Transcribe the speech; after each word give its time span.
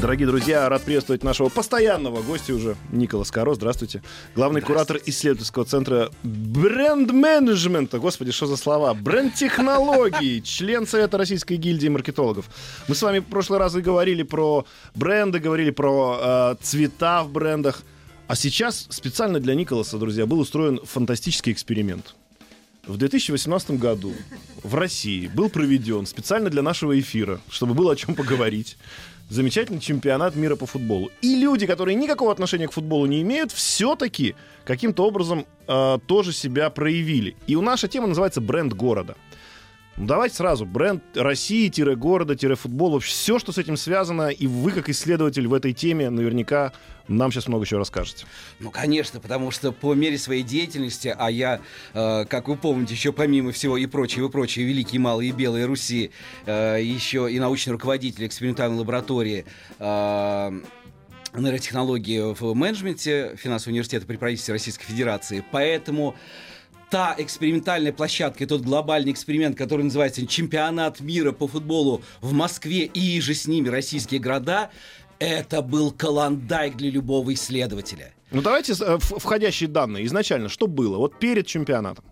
Дорогие 0.00 0.26
друзья, 0.26 0.66
рад 0.70 0.82
приветствовать 0.82 1.22
нашего 1.22 1.50
постоянного 1.50 2.22
гостя 2.22 2.54
уже, 2.54 2.74
Никола 2.90 3.24
Скоро. 3.24 3.52
Здравствуйте. 3.52 4.02
Главный 4.34 4.62
куратор 4.62 4.98
исследовательского 5.04 5.66
центра 5.66 6.10
бренд-менеджмента. 6.22 7.98
Господи, 7.98 8.32
что 8.32 8.46
за 8.46 8.56
слова? 8.56 8.94
Бренд-технологий. 8.94 10.40
Член 10.44 10.86
Совета 10.86 11.18
Российской 11.18 11.58
гильдии 11.58 11.88
маркетологов. 11.88 12.46
Мы 12.88 12.94
с 12.94 13.02
вами 13.02 13.18
в 13.18 13.26
прошлый 13.26 13.58
раз 13.58 13.76
и 13.76 13.82
говорили 13.82 14.22
про 14.22 14.64
бренды, 14.94 15.38
говорили 15.38 15.70
про 15.70 16.18
э, 16.18 16.56
цвета 16.62 17.22
в 17.22 17.30
брендах. 17.30 17.82
А 18.26 18.36
сейчас 18.36 18.86
специально 18.88 19.38
для 19.38 19.54
Николаса, 19.54 19.98
друзья, 19.98 20.24
был 20.24 20.40
устроен 20.40 20.80
фантастический 20.82 21.52
эксперимент. 21.52 22.14
В 22.86 22.96
2018 22.96 23.72
году 23.72 24.14
в 24.62 24.74
России 24.74 25.28
был 25.28 25.50
проведен 25.50 26.06
специально 26.06 26.48
для 26.48 26.62
нашего 26.62 26.98
эфира, 26.98 27.40
чтобы 27.50 27.74
было 27.74 27.92
о 27.92 27.96
чем 27.96 28.14
поговорить, 28.14 28.78
замечательный 29.30 29.80
чемпионат 29.80 30.34
мира 30.34 30.56
по 30.56 30.66
футболу. 30.66 31.10
И 31.22 31.36
люди, 31.36 31.66
которые 31.66 31.94
никакого 31.94 32.32
отношения 32.32 32.68
к 32.68 32.72
футболу 32.72 33.06
не 33.06 33.22
имеют, 33.22 33.52
все-таки 33.52 34.34
каким-то 34.64 35.06
образом 35.06 35.46
э, 35.66 35.98
тоже 36.06 36.32
себя 36.32 36.68
проявили. 36.68 37.36
И 37.46 37.56
у 37.56 37.62
наша 37.62 37.88
тема 37.88 38.08
называется 38.08 38.40
бренд 38.40 38.74
города. 38.74 39.16
Ну, 39.96 40.06
давайте 40.06 40.34
сразу. 40.34 40.66
Бренд 40.66 41.02
России-города-футбол. 41.14 42.92
Вообще 42.92 43.10
все, 43.10 43.38
что 43.38 43.52
с 43.52 43.58
этим 43.58 43.76
связано. 43.76 44.28
И 44.28 44.46
вы, 44.46 44.72
как 44.72 44.88
исследователь 44.88 45.46
в 45.46 45.54
этой 45.54 45.72
теме, 45.72 46.10
наверняка 46.10 46.72
нам 47.10 47.32
сейчас 47.32 47.48
много 47.48 47.66
чего 47.66 47.80
расскажете. 47.80 48.24
Ну, 48.60 48.70
конечно, 48.70 49.20
потому 49.20 49.50
что 49.50 49.72
по 49.72 49.94
мере 49.94 50.16
своей 50.16 50.42
деятельности, 50.42 51.14
а 51.16 51.30
я, 51.30 51.60
э, 51.92 52.24
как 52.26 52.48
вы 52.48 52.56
помните, 52.56 52.94
еще 52.94 53.12
помимо 53.12 53.52
всего 53.52 53.76
и 53.76 53.86
прочего, 53.86 54.28
и 54.28 54.30
прочего, 54.30 54.64
Великие, 54.64 55.00
Малые 55.00 55.32
Белые 55.32 55.66
Руси, 55.66 56.12
э, 56.46 56.78
еще 56.82 57.30
и 57.30 57.38
научный 57.38 57.72
руководитель 57.72 58.26
экспериментальной 58.26 58.78
лаборатории 58.78 59.44
э, 59.78 60.60
нейротехнологии 61.34 62.34
в 62.34 62.54
менеджменте 62.54 63.36
финансового 63.36 63.72
университета 63.72 64.06
при 64.06 64.16
правительстве 64.16 64.52
Российской 64.52 64.86
Федерации. 64.86 65.44
Поэтому 65.50 66.16
та 66.90 67.14
экспериментальная 67.16 67.92
площадка 67.92 68.44
и 68.44 68.46
тот 68.46 68.62
глобальный 68.62 69.12
эксперимент, 69.12 69.56
который 69.56 69.82
называется 69.82 70.26
чемпионат 70.26 71.00
мира 71.00 71.30
по 71.32 71.46
футболу 71.46 72.02
в 72.20 72.32
Москве 72.32 72.84
и 72.84 73.20
же 73.20 73.34
с 73.34 73.46
ними 73.46 73.68
российские 73.68 74.20
города, 74.20 74.70
это 75.20 75.62
был 75.62 75.92
каландайк 75.92 76.76
для 76.76 76.90
любого 76.90 77.32
исследователя. 77.32 78.12
Ну 78.32 78.42
давайте 78.42 78.72
э, 78.72 78.98
входящие 78.98 79.68
данные. 79.68 80.06
Изначально 80.06 80.48
что 80.48 80.66
было? 80.66 80.96
Вот 80.96 81.18
перед 81.18 81.46
чемпионатом 81.46 82.04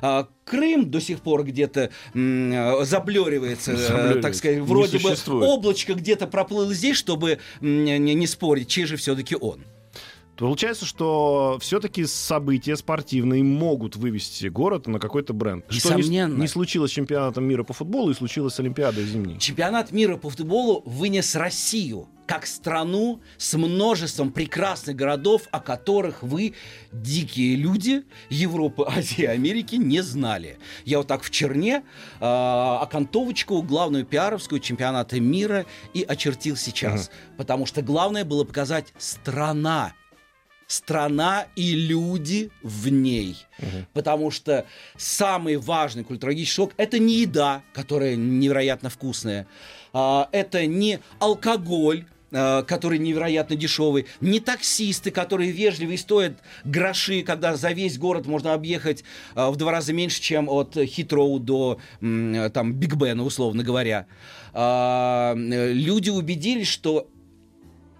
А, 0.00 0.28
Крым 0.44 0.90
до 0.90 1.00
сих 1.00 1.20
пор 1.20 1.44
где-то 1.44 1.90
м, 2.14 2.52
э, 2.52 2.84
заблеривается, 2.84 3.72
э, 3.72 3.76
Заблюривается. 3.76 4.20
так 4.22 4.34
сказать, 4.34 4.58
вроде 4.60 4.98
бы 4.98 5.14
облачко 5.46 5.94
где-то 5.94 6.26
проплыло 6.26 6.72
здесь, 6.74 6.96
чтобы 6.96 7.38
м, 7.60 7.84
не, 7.84 7.98
не 7.98 8.26
спорить, 8.26 8.68
чей 8.68 8.84
же 8.84 8.96
все-таки 8.96 9.36
он. 9.36 9.64
Получается, 10.36 10.84
что 10.84 11.58
все-таки 11.60 12.06
события 12.06 12.76
спортивные 12.76 13.42
могут 13.42 13.96
вывести 13.96 14.46
город 14.46 14.86
на 14.86 14.98
какой-то 14.98 15.32
бренд. 15.32 15.64
Что 15.68 15.90
не, 15.94 15.98
Несомненно. 15.98 16.40
не 16.40 16.48
случилось 16.48 16.90
с 16.90 16.94
чемпионатом 16.94 17.44
мира 17.44 17.62
по 17.62 17.72
футболу 17.72 18.10
и 18.10 18.14
случилось 18.14 18.54
с 18.54 18.60
Олимпиадой 18.60 19.04
зимней. 19.04 19.38
Чемпионат 19.38 19.92
мира 19.92 20.16
по 20.16 20.30
футболу 20.30 20.82
вынес 20.86 21.34
Россию 21.36 22.08
как 22.26 22.46
страну 22.46 23.20
с 23.36 23.54
множеством 23.56 24.32
прекрасных 24.32 24.96
городов, 24.96 25.42
о 25.50 25.60
которых 25.60 26.22
вы, 26.22 26.54
дикие 26.92 27.56
люди 27.56 28.04
Европы, 28.30 28.84
Азии 28.88 29.24
Америки, 29.24 29.76
не 29.76 30.00
знали. 30.02 30.58
Я 30.84 30.98
вот 30.98 31.06
так 31.06 31.22
в 31.22 31.30
черне 31.30 31.82
э, 32.20 32.24
окантовочку 32.24 33.62
главную 33.62 34.04
пиаровскую 34.04 34.60
чемпионата 34.60 35.20
мира 35.20 35.66
и 35.92 36.02
очертил 36.02 36.56
сейчас. 36.56 37.10
Потому 37.36 37.66
что 37.66 37.82
главное 37.82 38.24
было 38.24 38.44
показать 38.44 38.92
страна. 38.98 39.92
Страна 40.66 41.46
и 41.56 41.74
люди 41.74 42.50
в 42.62 42.88
ней. 42.88 43.36
Потому 43.92 44.30
что 44.30 44.66
самый 44.96 45.56
важный 45.56 46.04
культурологический 46.04 46.54
шок 46.54 46.72
это 46.76 46.98
не 46.98 47.20
еда, 47.20 47.62
которая 47.72 48.16
невероятно 48.16 48.90
вкусная. 48.90 49.46
А, 49.92 50.28
это 50.32 50.66
не 50.66 50.98
алкоголь, 51.20 52.06
а, 52.32 52.62
который 52.64 52.98
невероятно 52.98 53.54
дешевый, 53.54 54.06
не 54.20 54.40
таксисты, 54.40 55.12
которые 55.12 55.52
вежливые 55.52 55.98
стоят 55.98 56.32
гроши, 56.64 57.22
когда 57.22 57.54
за 57.54 57.70
весь 57.70 57.96
город 57.96 58.26
можно 58.26 58.54
объехать 58.54 59.04
а, 59.36 59.50
в 59.52 59.56
два 59.56 59.70
раза 59.70 59.92
меньше, 59.92 60.20
чем 60.20 60.48
от 60.48 60.76
Хитроу 60.76 61.38
до 61.38 61.78
там 62.00 62.72
Биг 62.72 62.96
Бена, 62.96 63.22
условно 63.22 63.62
говоря. 63.62 64.06
Э, 64.52 65.34
Люди 65.36 66.10
убедились, 66.10 66.68
что 66.68 67.08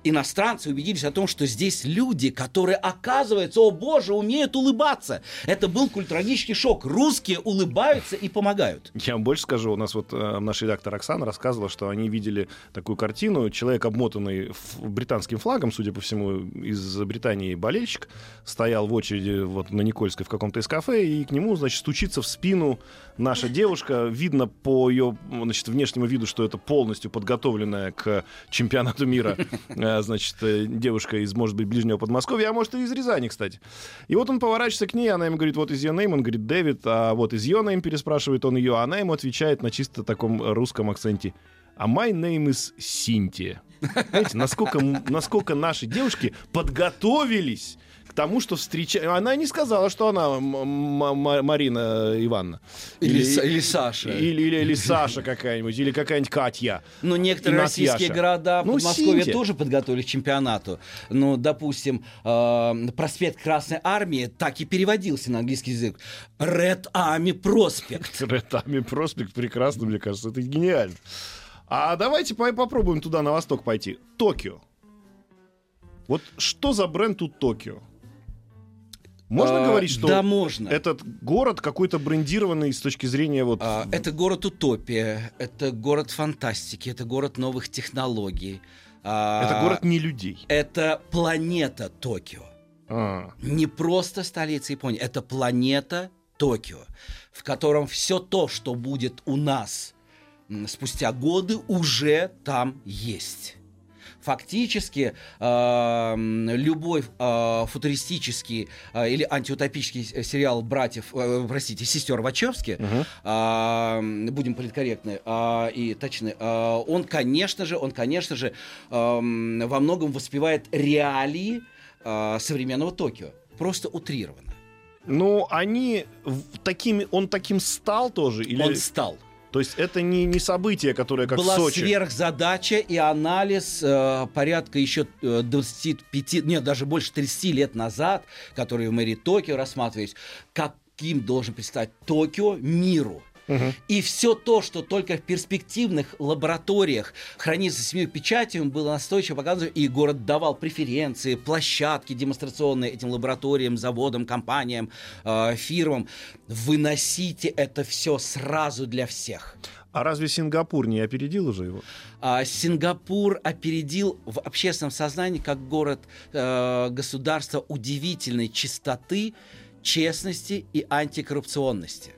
иностранцы 0.05 0.71
убедились 0.71 1.05
о 1.05 1.11
том, 1.11 1.27
что 1.27 1.47
здесь 1.47 1.85
люди, 1.85 2.31
которые, 2.31 2.77
оказывается, 2.77 3.61
о 3.61 3.71
боже, 3.71 4.15
умеют 4.15 4.55
улыбаться. 4.55 5.23
Это 5.47 5.69
был 5.69 5.89
культурологический 5.89 6.55
шок. 6.55 6.85
Русские 6.85 7.41
улыбаются 7.41 8.17
и 8.17 8.29
помогают. 8.29 8.93
Я 8.95 9.15
вам 9.15 9.25
больше 9.25 9.43
скажу, 9.43 9.73
у 9.73 9.77
нас 9.77 9.95
вот 9.95 10.13
э, 10.13 10.39
наш 10.39 10.63
редактор 10.63 10.95
Оксана 10.95 11.27
рассказывала, 11.27 11.69
что 11.69 11.89
они 11.89 12.09
видели 12.09 12.49
такую 12.73 12.97
картину, 12.97 13.51
человек, 13.51 13.85
обмотанный 13.85 14.53
британским 14.79 15.39
флагом, 15.39 15.73
судя 15.73 15.93
по 15.93 16.01
всему, 16.01 16.41
из 16.63 16.97
Британии 16.99 17.55
болельщик, 17.55 18.09
стоял 18.45 18.87
в 18.87 18.95
очереди 18.95 19.43
вот 19.43 19.71
на 19.71 19.81
Никольской 19.81 20.27
в 20.27 20.29
каком-то 20.29 20.61
из 20.61 20.69
кафе, 20.69 21.07
и 21.07 21.25
к 21.25 21.31
нему, 21.31 21.57
значит, 21.57 21.79
стучится 21.79 22.23
в 22.23 22.27
спину 22.27 22.79
наша 23.17 23.49
девушка. 23.49 24.05
Видно 24.05 24.47
по 24.47 24.91
ее, 24.91 25.17
значит, 25.31 25.69
внешнему 25.69 26.07
виду, 26.07 26.27
что 26.27 26.45
это 26.45 26.59
полностью 26.59 27.11
подготовленная 27.11 27.93
к 27.93 28.25
чемпионату 28.51 29.07
мира, 29.07 29.37
э, 29.69 29.94
значит, 30.03 30.37
э, 30.43 30.67
девушка 30.67 31.19
из, 31.19 31.35
может 31.35 31.57
быть, 31.57 31.67
ближнего 31.67 31.99
Подмосковья, 31.99 32.51
а 32.51 32.53
может, 32.53 32.75
и 32.75 32.83
из 32.83 32.93
Рязани, 32.93 33.29
кстати. 33.29 33.61
И 34.09 34.17
вот 34.17 34.31
он 34.31 34.41
поворачивается 34.41 34.87
к 34.87 34.95
ней, 34.95 35.09
она 35.09 35.27
ему 35.27 35.37
говорит, 35.37 35.57
вот 35.57 35.71
из 35.71 35.85
your 35.85 35.95
name, 35.95 36.13
он 36.13 36.23
говорит, 36.23 36.47
Дэвид, 36.47 36.81
а 36.85 37.15
вот 37.15 37.33
из 37.33 37.47
your 37.47 37.65
name 37.65 37.81
переспрашивает 37.81 38.45
он 38.45 38.57
ее, 38.57 38.77
а 38.77 38.83
она 38.83 38.99
ему 38.99 39.13
отвечает 39.13 39.63
на 39.63 39.71
чисто 39.71 40.03
таком 40.03 40.43
русском 40.43 40.91
акценте. 40.91 41.35
А 41.77 41.87
my 41.87 42.13
name 42.13 42.47
is 42.47 42.73
Синтия. 42.79 43.63
Знаете, 44.11 44.37
насколько, 44.37 44.81
насколько 44.81 45.55
наши 45.55 45.87
девушки 45.87 46.35
подготовились 46.53 47.79
тому, 48.15 48.41
что 48.41 48.57
встречают... 48.57 49.09
Она 49.09 49.37
не 49.37 49.47
сказала, 49.47 49.91
что 49.91 50.09
она 50.09 50.41
Марина 50.41 52.15
Ивановна. 52.17 52.61
Или 53.01 53.23
Са- 53.23 53.45
или 53.45 53.61
Саша. 53.61 54.11
Или, 54.11 54.43
или, 54.43 54.57
или 54.57 54.75
Саша 54.75 55.23
какая-нибудь, 55.23 55.79
или 55.79 55.91
какая-нибудь 55.91 56.31
Катя. 56.31 56.83
Но 57.03 57.17
некоторые 57.17 57.59
И 57.59 57.63
российские 57.63 58.09
города 58.13 58.63
Ну, 58.65 58.75
Подмосковья 58.75 59.13
Синтия. 59.17 59.33
тоже 59.33 59.55
подготовились 59.55 60.05
к 60.05 60.09
чемпионату. 60.09 60.79
Ну, 61.11 61.37
допустим, 61.37 62.05
э, 62.25 62.89
проспект 62.97 63.43
Красной 63.43 63.81
Армии 63.83 64.27
так 64.27 64.61
и 64.61 64.65
переводился 64.65 65.31
на 65.31 65.41
английский 65.41 65.73
язык. 65.73 65.99
Red 66.39 66.87
Army 66.93 67.33
проспект. 67.33 68.21
Ретами 68.23 68.81
проспект 68.81 69.33
прекрасно, 69.35 69.87
мне 69.87 69.99
кажется, 69.99 70.29
это 70.31 70.41
гениально. 70.41 70.95
А 71.67 71.97
давайте 71.97 72.35
по- 72.35 72.53
попробуем 72.53 73.01
туда, 73.01 73.23
на 73.23 73.33
восток 73.33 73.65
пойти. 73.65 73.99
Токио. 74.19 74.61
Вот 76.07 76.21
что 76.37 76.73
за 76.73 76.87
бренд 76.87 77.23
у 77.23 77.29
Токио? 77.29 77.83
Можно 79.29 79.65
А, 79.65 79.67
говорить, 79.67 79.91
что 79.91 80.07
Да, 80.07 80.23
можно. 80.23 80.69
этот 80.69 81.03
город 81.23 81.61
какой-то 81.61 81.99
брендированный 81.99 82.73
с 82.73 82.81
точки 82.81 83.07
зрения 83.07 83.45
вот... 83.45 83.61
А, 83.63 83.87
Это 83.91 84.13
город 84.13 84.45
утопия, 84.45 85.33
это 85.39 85.73
город 85.73 86.11
фантастики, 86.11 86.91
это 86.91 87.05
город 87.05 87.39
новых 87.39 87.69
технологий. 87.69 88.61
А, 89.03 89.45
это 89.45 89.61
город 89.63 89.85
не 89.85 89.99
людей. 89.99 90.45
Это 90.49 91.01
планета 91.11 91.89
Токио. 91.89 92.43
А, 92.89 93.31
Не 93.43 93.67
просто 93.67 94.23
столица 94.25 94.73
Японии, 94.73 95.01
это 95.01 95.23
планета 95.23 96.11
Токио, 96.37 96.81
в 97.33 97.43
котором 97.43 97.87
все 97.87 98.19
то, 98.19 98.47
что 98.49 98.75
будет 98.75 99.23
у 99.25 99.37
нас 99.37 99.95
спустя 100.67 101.13
годы, 101.13 101.57
уже 101.69 102.31
там 102.45 102.83
есть. 102.85 103.57
Фактически 104.25 105.13
э, 105.39 106.15
любой 106.17 107.05
э, 107.19 107.67
футуристический 107.69 108.69
э, 108.95 109.11
или 109.11 109.27
антиутопический 109.29 110.25
сериал 110.25 110.63
братьев, 110.63 111.15
э, 111.15 111.45
простите, 111.47 111.85
сестер 111.85 112.23
Вачовски, 112.23 112.79
а, 113.23 113.99
м, 113.99 114.27
будем 114.27 114.55
политкорректны 114.55 115.21
а, 115.27 115.69
и 115.69 115.95
точны, 115.95 116.35
а, 116.39 116.79
он, 116.79 117.05
конечно 117.05 117.67
же, 117.67 117.77
он, 117.77 117.91
конечно 117.91 118.35
же, 118.35 118.55
ам, 118.91 119.61
во 119.69 119.81
многом 119.81 120.11
воспевает 120.13 120.67
реалии 120.73 121.63
а, 122.03 122.39
современного 122.39 122.93
Токио. 122.93 123.29
Просто 123.59 123.89
утрированно. 123.89 124.55
Ну, 125.07 125.47
они 125.51 126.07
такими... 126.63 127.07
Он 127.11 127.29
таким 127.29 127.61
стал 127.61 128.11
тоже? 128.11 128.43
Или... 128.43 128.63
Он 128.63 128.75
стал. 128.75 129.19
То 129.55 129.61
есть 129.61 129.75
это 129.77 130.03
не, 130.03 130.25
не 130.25 130.41
событие, 130.41 130.95
которое 130.95 131.29
как 131.29 131.39
Была 131.39 131.55
в 131.55 131.61
Сочи. 131.61 131.79
сверхзадача 131.79 132.79
и 132.79 132.97
анализ 132.97 133.85
э, 133.85 134.27
порядка 134.35 134.81
еще 134.81 135.07
э, 135.23 135.43
25, 135.45 136.45
нет, 136.45 136.65
даже 136.65 136.87
больше 136.87 137.13
30 137.13 137.45
лет 137.55 137.77
назад, 137.77 138.25
которые 138.57 138.91
в 138.91 138.93
мэрии 138.93 139.15
Токио 139.15 139.57
рассматривались, 139.57 140.17
каким 140.53 141.21
должен 141.21 141.55
предстать 141.55 141.91
Токио 142.05 142.57
миру. 142.57 143.23
И 143.89 144.01
все 144.01 144.35
то, 144.35 144.63
что 144.63 144.83
только 144.83 145.17
в 145.17 145.23
перспективных 145.23 146.15
лабораториях 146.19 147.13
хранится 147.37 147.83
с 147.83 147.89
семью 147.89 148.09
печатями, 148.09 148.65
было 148.65 148.93
настойчиво 148.93 149.37
показано, 149.37 149.69
и 149.69 149.89
город 149.89 150.25
давал 150.25 150.55
преференции, 150.55 151.35
площадки 151.35 152.13
демонстрационные 152.13 152.93
этим 152.93 153.11
лабораториям, 153.11 153.77
заводам, 153.77 154.27
компаниям, 154.27 154.91
э, 155.25 155.57
фирмам. 155.57 156.09
Выносите 156.49 157.49
это 157.49 157.85
все 157.85 158.19
сразу 158.19 158.87
для 158.87 159.07
всех. 159.07 159.57
А 159.93 160.03
разве 160.03 160.27
Сингапур 160.27 160.89
не 160.89 161.01
опередил 161.01 161.47
уже 161.47 161.67
его? 161.67 161.83
А, 162.21 162.45
Сингапур 162.45 163.41
опередил 163.45 164.19
в 164.25 164.41
общественном 164.41 164.91
сознании 164.91 165.39
как 165.39 165.69
город 165.69 166.01
э, 166.33 166.89
государства 166.91 167.65
удивительной 167.69 168.49
чистоты, 168.49 169.35
честности 169.83 170.67
и 170.73 170.85
антикоррупционности. 170.91 172.13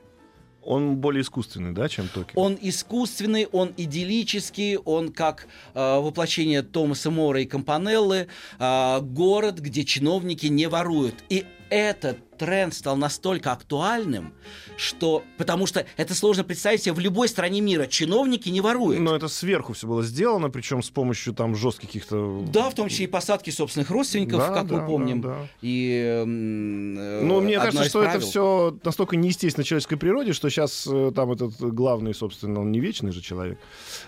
Он 0.67 0.97
более 0.97 1.21
искусственный, 1.21 1.71
да, 1.71 1.87
чем 1.87 2.09
Токио? 2.09 2.33
Он 2.35 2.57
искусственный, 2.61 3.47
он 3.53 3.73
идиллический, 3.77 4.75
он 4.75 5.13
как 5.13 5.47
э, 5.73 5.99
воплощение 5.99 6.61
Томаса 6.61 7.09
Мора 7.09 7.41
и 7.41 7.45
Компанеллы, 7.45 8.27
э, 8.59 8.99
город, 9.01 9.59
где 9.59 9.85
чиновники 9.85 10.47
не 10.47 10.67
воруют. 10.67 11.15
И 11.29 11.45
этот 11.69 12.17
тренд 12.37 12.73
стал 12.73 12.95
настолько 12.95 13.51
актуальным, 13.51 14.33
что... 14.77 15.23
Потому 15.37 15.65
что 15.65 15.85
это 15.97 16.13
сложно 16.13 16.43
представить 16.43 16.83
себе 16.83 16.93
в 16.93 16.99
любой 16.99 17.27
стране 17.27 17.61
мира. 17.61 17.87
Чиновники 17.87 18.49
не 18.49 18.61
воруют. 18.61 18.99
Но 18.99 19.15
это 19.15 19.27
сверху 19.27 19.73
все 19.73 19.87
было 19.87 20.03
сделано, 20.03 20.49
причем 20.49 20.83
с 20.83 20.89
помощью 20.89 21.33
там 21.33 21.55
жестких 21.55 21.87
каких-то... 21.87 22.43
Да, 22.51 22.69
в 22.69 22.75
том 22.75 22.89
числе 22.89 23.05
и 23.05 23.07
посадки 23.07 23.49
собственных 23.49 23.89
родственников, 23.89 24.39
Да, 24.39 24.53
как 24.53 24.67
да, 24.67 24.75
мы 24.75 24.87
помним. 24.87 25.21
да, 25.21 25.29
да. 25.29 25.47
И, 25.61 26.21
э, 26.23 26.23
Ну, 26.25 27.41
мне 27.41 27.59
кажется, 27.59 27.85
что 27.85 28.01
это 28.01 28.11
правил. 28.11 28.27
все 28.27 28.77
настолько 28.83 29.15
неестественно 29.15 29.63
человеческой 29.63 29.97
природе, 29.97 30.33
что 30.33 30.49
сейчас 30.49 30.87
там 31.15 31.31
этот 31.31 31.59
главный, 31.59 32.13
собственно, 32.13 32.61
он 32.61 32.71
не 32.71 32.79
вечный 32.79 33.11
же 33.11 33.21
человек. 33.21 33.57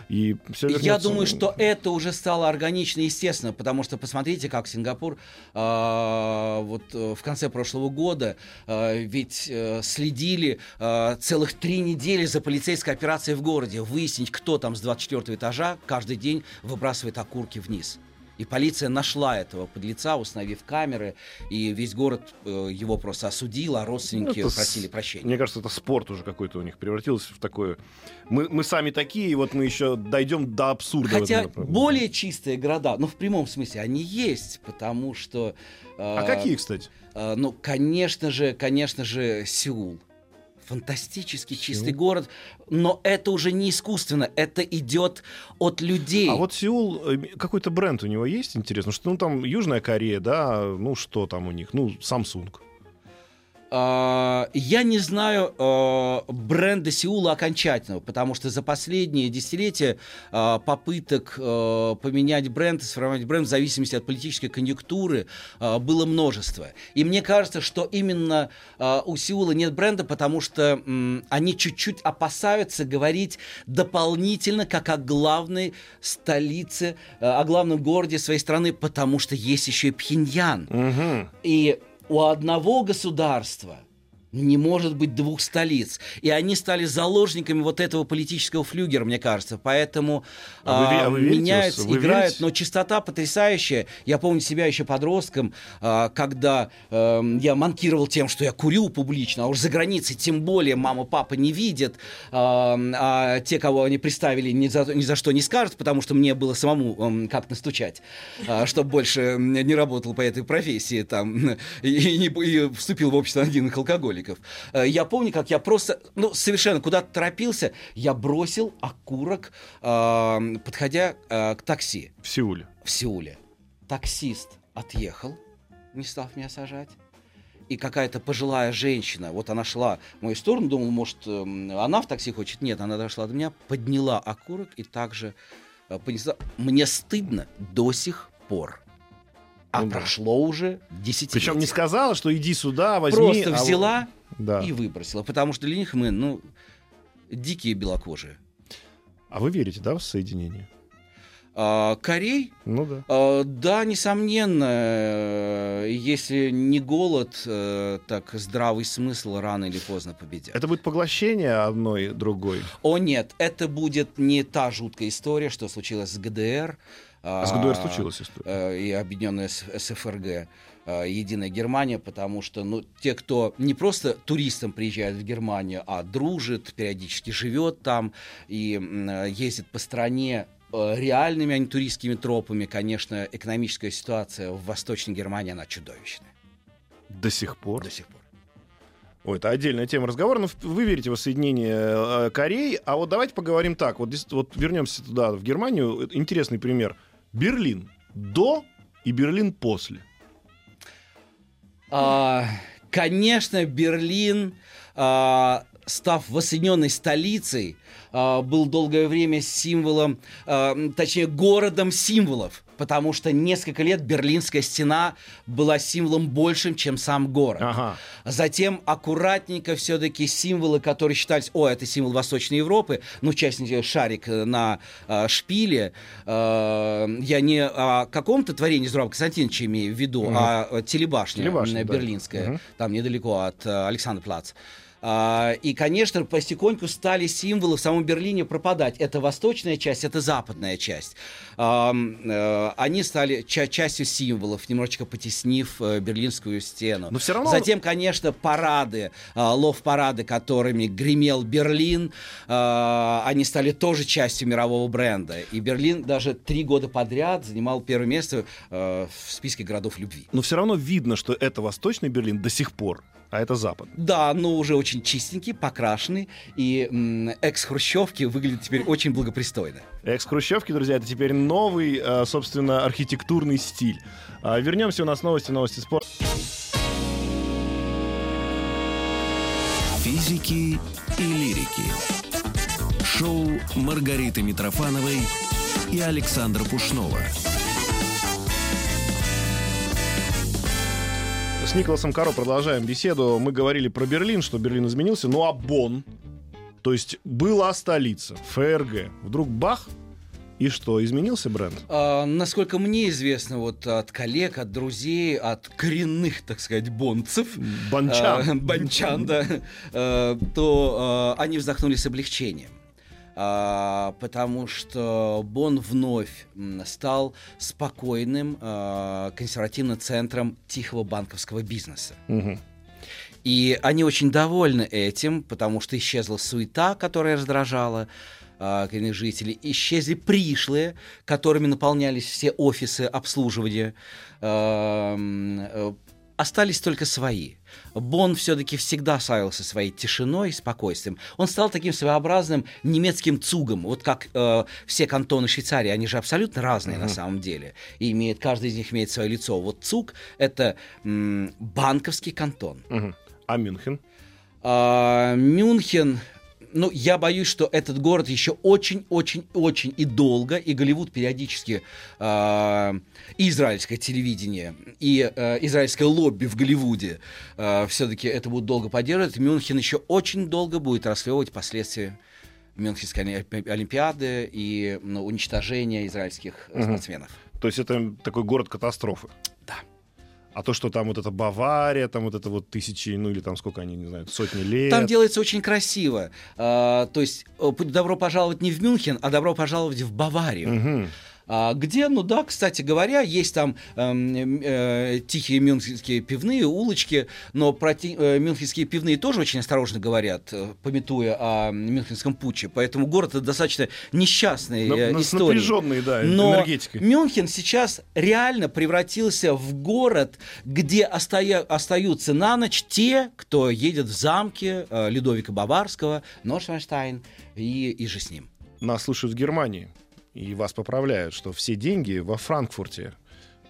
И 0.09 0.35
все 0.51 0.67
Я 0.67 0.99
думаю, 0.99 1.25
что 1.27 1.53
это 1.57 1.91
уже 1.91 2.13
стало 2.13 2.47
органично 2.47 3.01
и 3.01 3.05
естественно, 3.05 3.53
потому 3.53 3.83
что 3.83 3.97
посмотрите, 3.97 4.49
как 4.49 4.67
Сингапур 4.67 5.17
а, 5.53 6.61
вот 6.61 6.83
э, 6.93 7.15
в 7.15 7.21
конце 7.23 7.48
прошлого 7.49 7.89
года 7.89 8.35
а, 8.67 8.95
ведь 8.95 9.47
э, 9.49 9.81
следили 9.83 10.59
а, 10.79 11.15
целых 11.15 11.53
три 11.53 11.79
недели 11.79 12.25
за 12.25 12.41
полицейской 12.41 12.93
операцией 12.93 13.35
в 13.35 13.41
городе, 13.41 13.81
выяснить, 13.81 14.31
кто 14.31 14.57
там 14.57 14.75
с 14.75 14.81
24 14.81 15.35
этажа 15.35 15.77
каждый 15.85 16.15
день 16.15 16.43
выбрасывает 16.63 17.17
окурки 17.17 17.59
вниз. 17.59 17.99
И 18.39 18.45
полиция 18.45 18.87
нашла 18.87 19.37
этого 19.37 19.65
подлеца, 19.65 20.15
установив 20.15 20.63
камеры, 20.63 21.15
и 21.49 21.73
весь 21.73 21.93
город 21.93 22.33
э, 22.45 22.69
его 22.71 22.97
просто 22.97 23.27
осудил, 23.27 23.75
а 23.75 23.83
родственники 23.85 24.39
Это 24.39 24.49
с- 24.49 24.55
просили 24.55 24.87
прощения. 24.87 25.25
Мне 25.25 25.37
кажется, 25.37 25.59
это 25.59 25.67
спорт 25.67 26.09
уже 26.09 26.23
какой-то 26.23 26.59
у 26.59 26.61
них 26.61 26.77
превратился 26.77 27.33
в 27.33 27.37
такое. 27.39 27.77
Мы, 28.29 28.47
мы 28.47 28.63
сами 28.63 28.91
такие, 28.91 29.29
и 29.29 29.35
вот 29.35 29.53
мы 29.53 29.65
еще 29.65 29.97
дойдем 29.97 30.55
до 30.55 30.69
абсурда. 30.69 31.19
Хотя 31.19 31.49
более 31.49 32.07
чистые 32.09 32.55
города, 32.55 32.95
ну 32.97 33.07
в 33.07 33.15
прямом 33.15 33.45
смысле, 33.45 33.81
они 33.81 34.01
есть, 34.01 34.61
потому 34.65 35.13
что... 35.13 35.53
А 35.97 36.23
какие, 36.23 36.55
кстати? 36.55 36.89
Э, 37.15 37.35
ну, 37.35 37.51
конечно 37.51 38.31
же, 38.31 38.53
конечно 38.53 39.03
же, 39.03 39.43
Сеул. 39.45 39.99
Фантастически 40.69 41.55
чистый 41.55 41.93
город, 41.93 42.29
но 42.69 42.99
это 43.03 43.31
уже 43.31 43.51
не 43.51 43.71
искусственно, 43.71 44.29
это 44.35 44.61
идет 44.61 45.23
от 45.57 45.81
людей. 45.81 46.29
А 46.29 46.35
вот 46.35 46.53
Сеул, 46.53 47.01
э, 47.09 47.17
какой-то 47.37 47.71
бренд 47.71 48.03
у 48.03 48.07
него 48.07 48.27
есть, 48.27 48.55
интересно? 48.55 48.91
Что, 48.91 49.09
ну, 49.09 49.17
там 49.17 49.43
Южная 49.43 49.81
Корея, 49.81 50.19
да, 50.19 50.61
ну, 50.61 50.93
что 50.93 51.25
там 51.25 51.47
у 51.47 51.51
них? 51.51 51.73
Ну, 51.73 51.89
Samsung. 51.99 52.49
А, 53.71 54.49
Я 54.53 54.83
не 54.83 54.97
знаю 54.99 55.53
а, 55.57 56.23
бренда 56.27 56.91
Сеула 56.91 57.33
окончательного, 57.33 57.99
потому 57.99 58.33
что 58.33 58.49
за 58.49 58.63
последние 58.63 59.29
десятилетия 59.29 59.97
а, 60.31 60.59
попыток 60.59 61.35
поменять 61.35 62.49
бренд 62.49 62.83
сформировать 62.83 63.25
бренд 63.25 63.45
в 63.45 63.49
зависимости 63.49 63.95
от 63.95 64.05
политической 64.05 64.47
конъюнктуры 64.47 65.27
было 65.59 66.05
множество. 66.05 66.69
И 66.93 67.03
мне 67.03 67.21
кажется, 67.21 67.61
что 67.61 67.85
именно 67.85 68.49
у 68.79 69.15
Сеула 69.17 69.51
нет 69.51 69.73
бренда, 69.73 70.03
потому 70.03 70.41
что 70.41 70.81
они 71.29 71.57
чуть-чуть 71.57 72.01
опасаются 72.01 72.85
говорить 72.85 73.39
дополнительно 73.65 74.65
как 74.65 74.89
о 74.89 74.97
главной 74.97 75.73
столице, 76.01 76.95
о 77.19 77.43
главном 77.43 77.81
городе 77.81 78.19
своей 78.19 78.39
страны, 78.39 78.73
потому 78.73 79.19
что 79.19 79.35
есть 79.35 79.67
еще 79.67 79.89
и 79.89 79.91
Пхеньян. 79.91 80.67
Угу. 80.69 81.29
И 81.43 81.79
у 82.09 82.21
одного 82.21 82.83
государства 82.83 83.77
не 84.31 84.57
может 84.57 84.95
быть 84.95 85.15
двух 85.15 85.41
столиц. 85.41 85.99
И 86.21 86.29
они 86.29 86.55
стали 86.55 86.85
заложниками 86.85 87.61
вот 87.61 87.79
этого 87.79 88.03
политического 88.03 88.63
флюгера, 88.63 89.03
мне 89.05 89.17
кажется. 89.19 89.57
Поэтому 89.57 90.23
А 90.63 90.79
вы 90.89 90.93
ве- 90.95 90.99
а 91.01 91.09
вы 91.09 91.19
верите 91.21 91.39
меняются, 91.41 91.81
вы 91.83 91.97
играют. 91.97 92.25
верите? 92.25 92.43
Но 92.43 92.51
чистота 92.51 93.01
потрясающая. 93.01 93.87
Я 94.05 94.17
помню 94.19 94.39
себя 94.41 94.65
еще 94.67 94.85
подростком, 94.85 95.53
а, 95.81 96.09
когда 96.09 96.69
эм, 96.91 97.39
я 97.39 97.55
манкировал 97.55 98.05
тем, 98.07 98.27
что 98.27 98.43
я 98.43 98.51
курю 98.51 98.89
публично, 98.89 99.45
а 99.45 99.47
уж 99.47 99.57
за 99.59 99.69
границей 99.69 100.15
тем 100.15 100.41
более 100.41 100.75
мама, 100.75 101.05
папа 101.05 101.33
не 101.33 101.51
видят, 101.51 101.95
а, 102.31 102.77
а 102.93 103.39
те, 103.39 103.57
кого 103.59 103.83
они 103.83 103.97
представили, 103.97 104.51
ни 104.51 104.67
за, 104.67 104.85
ни 104.93 105.01
за 105.01 105.15
что 105.15 105.31
не 105.31 105.41
скажут, 105.41 105.75
потому 105.75 106.01
что 106.01 106.13
мне 106.13 106.35
было 106.35 106.53
самому 106.53 106.95
эм, 106.99 107.27
как 107.27 107.49
настучать, 107.49 108.01
чтобы 108.65 108.89
больше 108.91 109.37
не 109.39 109.73
работал 109.75 110.13
по 110.13 110.21
этой 110.21 110.43
профессии 110.43 111.01
там 111.03 111.57
и, 111.81 112.17
не- 112.17 112.27
и 112.45 112.69
вступил 112.73 113.09
в 113.11 113.15
общество 113.15 113.41
аногенных 113.41 113.75
алкоголиков. 113.77 114.18
Э, 114.73 114.87
Я 114.87 115.05
помню, 115.05 115.31
как 115.31 115.49
я 115.49 115.59
просто, 115.59 116.01
ну, 116.15 116.33
совершенно 116.33 116.81
куда-то 116.81 117.11
торопился, 117.13 117.73
я 117.95 118.13
бросил 118.13 118.73
окурок, 118.81 119.51
подходя 119.81 121.15
э, 121.29 121.55
к 121.55 121.61
такси 121.63 122.11
В 122.21 122.27
Сеуле. 122.27 122.67
в 122.83 122.89
Сеуле. 122.89 123.37
Таксист 123.87 124.49
отъехал, 124.73 125.37
не 125.93 126.03
став 126.03 126.35
меня 126.35 126.49
сажать. 126.49 126.89
И 127.69 127.77
какая-то 127.77 128.19
пожилая 128.19 128.71
женщина, 128.71 129.31
вот 129.31 129.49
она 129.51 129.63
шла 129.63 129.99
в 130.19 130.23
мою 130.23 130.35
сторону, 130.35 130.67
думал, 130.69 130.89
может, 130.89 131.27
эм, 131.27 131.77
она 131.77 132.01
в 132.01 132.07
такси 132.07 132.31
хочет. 132.31 132.61
Нет, 132.61 132.81
она 132.81 132.97
дошла 132.97 133.27
до 133.27 133.33
меня, 133.33 133.51
подняла 133.67 134.17
окурок 134.19 134.69
и 134.75 134.83
также 134.83 135.35
э, 135.89 135.99
понесла. 135.99 136.35
Мне 136.57 136.87
стыдно 136.87 137.47
до 137.59 137.91
сих 137.91 138.31
пор. 138.47 138.81
А 139.71 139.83
Ну 139.83 139.89
да. 139.89 139.99
прошло 139.99 140.41
уже 140.43 140.79
десятилетия. 140.89 141.33
Причем 141.33 141.59
не 141.59 141.67
сказала, 141.67 142.15
что 142.15 142.35
иди 142.35 142.53
сюда, 142.53 142.99
возьми. 142.99 143.43
Просто 143.43 143.55
а 143.55 143.63
взяла 143.63 144.07
Да. 144.37 144.61
и 144.61 144.71
выбросила. 144.71 145.23
Потому 145.23 145.53
что 145.53 145.67
для 145.67 145.75
них 145.75 145.93
мы, 145.93 146.11
ну, 146.11 146.41
дикие 147.29 147.75
белокожие. 147.75 148.37
А 149.29 149.39
вы 149.39 149.51
верите, 149.51 149.79
да, 149.79 149.95
в 149.95 150.01
соединение? 150.01 150.67
А, 151.61 151.97
Корей 151.97 152.53
Ну 152.65 152.85
да. 152.85 153.03
А, 153.09 153.43
Да, 153.43 153.83
несомненно, 153.83 155.83
если 155.85 156.49
не 156.51 156.79
голод, 156.79 157.41
э, 157.45 157.99
так 158.07 158.29
здравый 158.33 158.85
смысл 158.85 159.39
рано 159.39 159.65
или 159.65 159.79
поздно 159.79 160.13
победят. 160.13 160.55
Это 160.55 160.67
будет 160.67 160.83
поглощение 160.83 161.55
одной 161.55 162.09
другой. 162.09 162.61
О 162.81 162.97
нет, 162.97 163.31
это 163.37 163.67
будет 163.67 164.17
не 164.17 164.43
та 164.43 164.71
жуткая 164.71 165.09
история, 165.09 165.49
что 165.49 165.67
случилось 165.67 166.11
с 166.11 166.17
ГДР. 166.17 166.77
А 167.21 167.45
с 167.45 167.51
ГДР 167.51 167.75
случилась 167.75 168.21
история. 168.21 168.45
э, 168.49 168.77
И 168.79 168.91
объединенная 168.91 169.49
СФРГ, 169.49 170.25
э, 170.25 170.47
Единая 171.07 171.49
Германия, 171.49 171.99
потому 171.99 172.41
что 172.41 172.63
ну, 172.63 172.83
те, 173.01 173.13
кто 173.13 173.53
не 173.57 173.73
просто 173.73 174.13
туристом 174.13 174.71
приезжает 174.71 175.15
в 175.15 175.23
Германию, 175.23 175.83
а 175.85 176.03
дружит, 176.03 176.73
периодически 176.73 177.31
живет 177.31 177.81
там 177.81 178.13
и 178.47 178.79
э, 178.81 179.29
ездит 179.29 179.67
по 179.67 179.79
стране, 179.79 180.47
э, 180.71 180.95
реальными, 180.97 181.55
а 181.55 181.57
не 181.57 181.65
туристскими 181.65 182.15
тропами, 182.15 182.65
конечно, 182.65 183.27
экономическая 183.31 183.91
ситуация 183.91 184.51
в 184.51 184.63
Восточной 184.65 185.13
Германии, 185.13 185.51
она 185.51 185.65
чудовищная 185.65 186.31
До 187.09 187.29
сих 187.29 187.57
пор. 187.57 187.83
до 187.83 187.91
сих 187.91 188.05
пор. 188.07 188.15
Ой, 189.25 189.37
это 189.37 189.49
отдельная 189.49 189.85
тема 189.85 190.07
разговора. 190.07 190.39
Но 190.39 190.47
вы 190.61 190.85
верите 190.85 191.09
в 191.09 191.13
воссоединение 191.13 191.75
э, 191.75 192.29
Кореи. 192.29 192.79
А 192.85 192.95
вот 192.95 193.09
давайте 193.09 193.33
поговорим 193.33 193.75
так. 193.75 193.99
Вот, 193.99 194.09
вот 194.31 194.55
вернемся 194.55 195.03
туда, 195.03 195.33
в 195.33 195.43
Германию. 195.43 196.03
Э, 196.03 196.07
Интересный 196.11 196.57
пример. 196.57 196.95
Берлин 197.33 197.91
до 198.15 198.65
и 199.05 199.11
Берлин 199.11 199.53
после. 199.53 200.01
А, 201.91 202.45
конечно, 202.91 203.65
Берлин, 203.65 204.55
а, 204.95 205.65
став 205.85 206.27
воссоединенной 206.29 206.89
столицей, 206.89 207.77
а, 208.11 208.41
был 208.41 208.65
долгое 208.65 209.07
время 209.07 209.41
символом, 209.41 210.19
а, 210.45 210.75
точнее, 210.95 211.27
городом 211.27 211.91
символов, 211.91 212.63
потому 212.79 213.13
что 213.13 213.31
несколько 213.31 213.83
лет 213.83 214.01
Берлинская 214.01 214.61
стена 214.63 215.13
была 215.45 215.77
символом 215.77 216.29
большим, 216.29 216.73
чем 216.73 216.97
сам 216.97 217.27
город. 217.31 217.61
Ага. 217.61 217.97
Затем 218.25 218.81
аккуратненько 218.85 219.75
все-таки 219.75 220.25
символы, 220.25 220.79
которые 220.79 221.15
считались, 221.15 221.51
о, 221.53 221.67
это 221.67 221.85
символ 221.85 222.13
Восточной 222.13 222.57
Европы, 222.57 223.01
ну, 223.21 223.31
в 223.31 223.35
частности, 223.35 223.81
шарик 223.83 224.27
э, 224.27 224.45
на 224.45 224.79
э, 225.07 225.27
шпиле. 225.27 225.91
Э, 226.25 227.07
я 227.19 227.41
не 227.41 227.63
о 227.65 228.05
каком-то 228.05 228.53
творении 228.53 228.87
Зураб 228.87 229.09
Константиновича 229.09 229.65
имею 229.65 229.93
в 229.93 229.99
виду, 229.99 230.23
Мгм. 230.23 230.37
а 230.39 230.67
э, 230.71 230.81
телебашня, 230.85 231.43
Телебашня, 231.43 231.81
э, 231.81 231.83
да. 231.83 231.93
берлинская, 231.93 232.47
Мгм. 232.49 232.59
там 232.77 232.91
недалеко 232.93 233.39
от 233.41 233.65
э, 233.65 233.87
Александра 233.87 234.21
Плац. 234.23 234.53
А, 235.01 235.53
и, 235.61 235.73
конечно, 235.73 236.25
потихоньку 236.25 236.87
стали 236.87 237.27
символы 237.27 237.77
в 237.77 237.79
самом 237.79 238.03
Берлине 238.03 238.45
пропадать. 238.45 238.97
Это 238.97 239.19
восточная 239.19 239.77
часть, 239.77 240.03
это 240.03 240.21
западная 240.21 240.77
часть. 240.77 241.15
А, 241.57 241.93
они 242.77 243.03
стали 243.03 243.41
ча- 243.41 243.67
частью 243.67 244.05
символов, 244.05 244.67
немножечко 244.69 245.05
потеснив 245.05 245.81
э, 245.81 245.99
берлинскую 245.99 246.61
стену. 246.61 247.07
Но 247.11 247.19
все 247.19 247.33
равно... 247.33 247.49
Затем, 247.49 247.79
конечно, 247.79 248.31
парады, 248.31 249.11
а, 249.35 249.53
лов-парады, 249.53 250.23
которыми 250.23 250.87
гремел 250.87 251.43
Берлин, 251.43 252.11
а, 252.47 253.23
они 253.25 253.43
стали 253.43 253.71
тоже 253.71 254.03
частью 254.03 254.47
мирового 254.47 254.87
бренда. 254.87 255.39
И 255.51 255.59
Берлин 255.59 256.03
даже 256.03 256.33
три 256.33 256.63
года 256.63 256.87
подряд 256.87 257.45
занимал 257.45 257.81
первое 257.81 258.07
место 258.07 258.45
а, 258.69 259.07
в 259.07 259.31
списке 259.31 259.63
городов 259.63 259.97
любви. 259.97 260.27
Но 260.31 260.41
все 260.41 260.55
равно 260.55 260.75
видно, 260.75 261.15
что 261.15 261.35
это 261.39 261.61
восточный 261.61 262.09
Берлин 262.09 262.41
до 262.41 262.49
сих 262.49 262.71
пор 262.71 263.03
а 263.29 263.41
это 263.41 263.55
Запад. 263.55 263.87
Да, 263.95 264.33
но 264.33 264.55
уже 264.57 264.75
очень 264.75 265.01
чистенький, 265.01 265.53
покрашенный, 265.53 266.29
и 266.55 266.87
м, 266.91 267.29
экс-хрущевки 267.41 268.23
выглядят 268.23 268.61
теперь 268.61 268.83
очень 268.83 269.11
благопристойно. 269.11 269.79
Экс-хрущевки, 270.03 270.71
друзья, 270.71 270.95
это 270.95 271.05
теперь 271.05 271.33
новый, 271.33 272.01
а, 272.03 272.25
собственно, 272.25 272.83
архитектурный 272.85 273.57
стиль. 273.57 273.99
А, 274.41 274.59
вернемся, 274.59 275.03
у 275.03 275.05
нас 275.05 275.21
новости, 275.23 275.51
новости 275.51 275.79
спорта. 275.79 276.07
Физики 280.03 280.79
и 281.17 281.21
лирики. 281.23 281.83
Шоу 283.03 283.49
Маргариты 283.75 284.41
Митрофановой 284.41 285.19
и 285.91 285.99
Александра 285.99 286.63
Пушнова. 286.63 287.19
С 291.69 291.75
Николасом 291.75 292.11
Каро 292.13 292.31
продолжаем 292.31 292.83
беседу. 292.83 293.37
Мы 293.37 293.51
говорили 293.51 293.89
про 293.89 294.07
Берлин, 294.07 294.41
что 294.41 294.57
Берлин 294.57 294.87
изменился. 294.87 295.27
Ну 295.27 295.43
а 295.45 295.53
Бонн? 295.53 296.03
То 296.81 296.93
есть 296.93 297.19
была 297.23 297.71
столица, 297.75 298.35
ФРГ. 298.37 299.11
Вдруг 299.21 299.47
бах, 299.47 299.87
и 300.57 300.69
что, 300.69 301.05
изменился 301.05 301.47
бренд? 301.47 301.75
А, 301.87 302.25
насколько 302.25 302.79
мне 302.79 303.09
известно, 303.09 303.59
вот 303.59 303.85
от 303.85 304.11
коллег, 304.11 304.57
от 304.57 304.71
друзей, 304.71 305.37
от 305.37 305.67
коренных, 305.67 306.41
так 306.41 306.59
сказать, 306.59 306.89
бонцев, 306.89 307.55
Бончан. 307.91 308.49
а, 308.49 308.55
бончан, 308.55 309.27
да, 309.27 309.45
а, 309.93 310.39
то 310.55 310.97
а, 310.99 311.35
они 311.37 311.59
вздохнули 311.59 311.93
с 311.93 312.05
облегчением. 312.07 312.71
А, 313.41 314.15
потому 314.19 314.67
что 314.67 315.45
Бон 315.45 315.79
вновь 315.79 316.45
стал 316.83 317.33
спокойным 317.57 318.57
а, 318.59 319.31
консервативным 319.31 319.97
центром 319.97 320.57
тихого 320.67 321.05
банковского 321.05 321.63
бизнеса. 321.63 322.15
И 323.45 323.79
они 323.81 324.03
очень 324.03 324.29
довольны 324.29 324.81
этим, 324.81 325.43
потому 325.43 325.79
что 325.79 325.97
исчезла 325.97 326.35
суета, 326.35 326.95
которая 326.95 327.37
раздражала 327.37 328.09
а, 328.59 328.89
коренных 328.89 329.13
жителей, 329.13 329.57
исчезли 329.63 330.15
пришлые, 330.15 330.95
которыми 331.23 331.67
наполнялись 331.67 332.25
все 332.25 332.51
офисы 332.51 333.03
обслуживания, 333.03 333.93
э, 334.41 335.93
остались 336.39 336.79
только 336.79 337.03
свои. 337.03 337.55
Бон 337.93 338.33
все-таки 338.33 338.77
всегда 338.77 339.19
славился 339.19 339.61
своей 339.65 339.91
тишиной 339.91 340.49
и 340.49 340.53
спокойствием. 340.53 341.17
Он 341.35 341.47
стал 341.47 341.69
таким 341.69 341.91
своеобразным 341.91 342.63
немецким 342.81 343.41
цугом, 343.41 343.83
вот 343.83 344.03
как 344.03 344.29
э, 344.33 344.63
все 344.85 345.05
кантоны 345.05 345.49
Швейцарии, 345.49 345.89
они 345.89 346.07
же 346.07 346.17
абсолютно 346.17 346.61
разные 346.61 346.97
на 346.97 347.09
самом 347.09 347.41
деле, 347.41 347.73
и 347.99 348.11
имеет, 348.11 348.39
каждый 348.39 348.69
из 348.69 348.77
них 348.77 348.93
имеет 348.93 349.11
свое 349.11 349.27
лицо. 349.27 349.59
Вот 349.59 349.83
цуг— 349.83 350.13
это 350.37 350.77
м, 351.03 351.53
банковский 351.59 352.31
кантон. 352.31 352.83
Мгм. 352.87 353.15
А 353.45 353.57
Мюнхен? 353.57 353.99
А, 354.63 355.35
Мюнхен, 355.35 356.19
ну, 356.73 356.89
я 356.91 357.17
боюсь, 357.17 357.47
что 357.47 357.69
этот 357.71 357.99
город 357.99 358.29
еще 358.29 358.51
очень-очень-очень 358.63 359.93
и 359.97 360.05
долго, 360.05 360.57
и 360.57 360.73
Голливуд 360.73 361.11
периодически, 361.11 361.81
а, 362.19 362.95
и 363.37 363.49
израильское 363.49 363.97
телевидение, 363.97 364.75
и 364.99 365.21
а, 365.21 365.55
израильское 365.57 366.05
лобби 366.05 366.45
в 366.45 366.55
Голливуде 366.55 367.19
все-таки 367.87 368.27
это 368.27 368.49
будут 368.49 368.65
долго 368.65 368.89
поддерживать. 368.89 369.37
Мюнхен 369.37 369.77
еще 369.77 369.97
очень 370.07 370.47
долго 370.47 370.79
будет 370.79 371.05
расследовать 371.05 371.51
последствия 371.51 372.17
Мюнхенской 372.75 373.23
Оли- 373.23 373.69
Олимпиады 373.69 374.49
и 374.51 374.99
ну, 375.03 375.25
уничтожения 375.25 376.07
израильских 376.07 376.69
спортсменов. 376.69 377.29
То 377.59 377.67
есть 377.67 377.79
это 377.79 378.13
такой 378.23 378.43
город 378.43 378.69
катастрофы. 378.69 379.27
А 380.59 380.61
то, 380.61 380.73
что 380.73 380.89
там 380.89 381.07
вот 381.07 381.17
это 381.17 381.31
Бавария, 381.31 382.09
там 382.09 382.25
вот 382.25 382.35
это 382.35 382.49
вот 382.49 382.69
тысячи, 382.69 383.11
ну 383.11 383.29
или 383.29 383.39
там 383.39 383.55
сколько 383.55 383.79
они, 383.79 383.95
не 383.95 384.07
знаю, 384.07 384.27
сотни 384.27 384.61
лет. 384.61 384.89
Там 384.89 385.05
делается 385.05 385.39
очень 385.39 385.61
красиво. 385.61 386.31
А, 386.57 387.05
то 387.05 387.21
есть 387.21 387.45
э, 387.59 387.71
добро 387.85 388.17
пожаловать 388.17 388.61
не 388.61 388.69
в 388.71 388.83
Мюнхен, 388.83 389.19
а 389.21 389.29
добро 389.29 389.55
пожаловать 389.55 390.01
в 390.01 390.11
Баварию. 390.11 390.73
Мгм. 390.73 391.07
А, 391.51 391.73
где, 391.73 392.07
ну 392.09 392.21
да, 392.21 392.43
кстати 392.43 392.83
говоря, 392.83 393.21
есть 393.21 393.55
там 393.55 393.75
эм, 393.95 394.61
э, 394.63 395.19
тихие 395.27 395.59
мюнхенские 395.59 396.21
пивные 396.21 396.65
улочки, 396.65 397.25
но 397.53 397.73
про 397.73 397.95
ти- 397.95 398.15
э, 398.17 398.37
мюнхенские 398.37 398.85
пивные 398.85 399.17
тоже 399.17 399.41
очень 399.41 399.59
осторожно 399.59 399.99
говорят, 399.99 400.49
э, 400.53 400.73
пометуя 400.83 401.35
о 401.39 401.71
мюнхенском 401.71 402.35
путче. 402.35 402.69
Поэтому 402.69 403.07
город 403.07 403.31
это 403.31 403.41
достаточно 403.41 403.87
несчастная 404.11 404.85
На- 404.87 404.93
э, 404.93 405.11
на- 405.11 405.21
история. 405.21 405.45
напряженной, 405.55 406.01
да, 406.03 406.21
Но 406.23 406.53
энергетикой. 406.55 407.01
Мюнхен 407.01 407.47
сейчас 407.47 408.01
реально 408.13 408.69
превратился 408.69 409.55
в 409.55 409.73
город, 409.73 410.37
где 410.65 411.03
остоя- 411.03 411.61
остаются 411.63 412.33
на 412.35 412.57
ночь 412.57 412.83
те, 412.87 413.31
кто 413.35 413.71
едет 413.71 414.05
в 414.05 414.11
замки 414.15 414.85
э, 414.87 415.09
Людовика 415.09 415.51
Баварского, 415.51 416.21
Норшвайнштайн 416.43 417.23
и, 417.55 417.89
и 417.89 418.05
же 418.05 418.19
с 418.19 418.29
ним. 418.29 418.49
Нас 418.81 419.03
слушают 419.03 419.33
в 419.33 419.37
Германии, 419.37 419.89
и 420.39 420.53
вас 420.55 420.71
поправляют, 420.73 421.33
что 421.33 421.51
все 421.51 421.75
деньги 421.75 422.19
во 422.19 422.37
Франкфурте. 422.37 423.13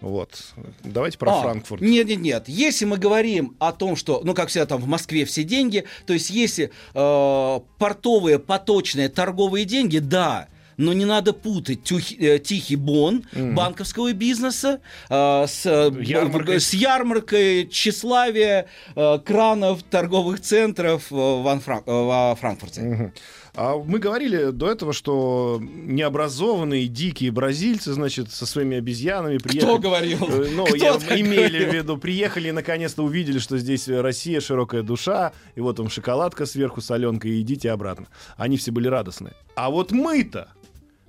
Вот. 0.02 0.54
Давайте 0.84 1.18
про 1.18 1.32
А, 1.40 1.42
Франкфурт. 1.42 1.82
Нет, 1.82 2.08
нет, 2.08 2.20
нет. 2.20 2.44
Если 2.48 2.86
мы 2.86 2.98
говорим 2.98 3.56
о 3.60 3.74
том, 3.74 3.96
что, 3.98 4.22
ну, 4.24 4.34
как 4.34 4.48
всегда, 4.50 4.66
там 4.68 4.80
в 4.82 4.88
Москве 4.88 5.26
все 5.26 5.44
деньги, 5.44 5.84
то 6.06 6.14
есть 6.14 6.30
если 6.30 6.72
э, 6.94 7.60
портовые, 7.80 8.40
поточные, 8.40 9.10
торговые 9.10 9.66
деньги, 9.66 9.98
да. 9.98 10.48
Но 10.78 10.94
не 10.94 11.04
надо 11.04 11.34
путать 11.34 11.80
тюхи- 11.84 12.16
э, 12.18 12.40
тихий 12.40 12.78
бон 12.78 13.26
Мгм. 13.34 13.56
банковского 13.56 14.14
бизнеса 14.14 14.80
э, 15.10 15.46
с, 15.46 15.66
э, 15.66 15.90
б- 15.90 16.02
Ярмаркой. 16.02 16.62
с 16.62 16.74
ярмаркой 16.74 17.68
тщеславия 17.68 18.68
э, 18.96 19.20
кранов 19.26 19.84
торговых 19.84 20.40
центров 20.40 21.12
э, 21.12 21.16
во, 21.16 21.56
Фран- 21.60 21.84
э, 21.86 21.92
во 21.92 22.36
Франкфурте. 22.40 22.82
Мгм. 22.82 23.14
А 23.56 23.76
мы 23.78 24.00
говорили 24.00 24.52
до 24.52 24.70
этого, 24.72 24.94
что 24.94 25.60
необразованные 25.62 26.88
дикие 26.88 27.32
бразильцы, 27.32 27.94
значит, 27.94 28.32
со 28.32 28.46
своими 28.46 28.78
обезьянами 28.78 29.38
приехали. 29.38 29.78
говорил? 29.78 30.20
Э, 30.30 30.48
Ну, 30.52 30.66
Кто 30.66 30.76
я 30.76 30.92
имели 31.20 31.48
говорил? 31.60 31.70
в 31.70 31.74
виду, 31.74 31.98
приехали 31.98 32.50
и 32.50 32.52
наконец-то 32.52 33.04
увидели, 33.04 33.40
что 33.40 33.58
здесь 33.58 33.88
Россия 33.88 34.40
широкая 34.40 34.82
душа, 34.84 35.34
и 35.56 35.62
вот 35.62 35.80
вам 35.80 35.90
шоколадка 35.90 36.46
сверху 36.46 36.82
соленка, 36.82 37.28
и 37.28 37.42
идите 37.42 37.72
обратно. 37.72 38.08
Они 38.38 38.58
все 38.58 38.72
были 38.72 38.88
радостны. 38.88 39.32
А 39.56 39.70
вот 39.70 39.92
мы-то, 39.92 40.50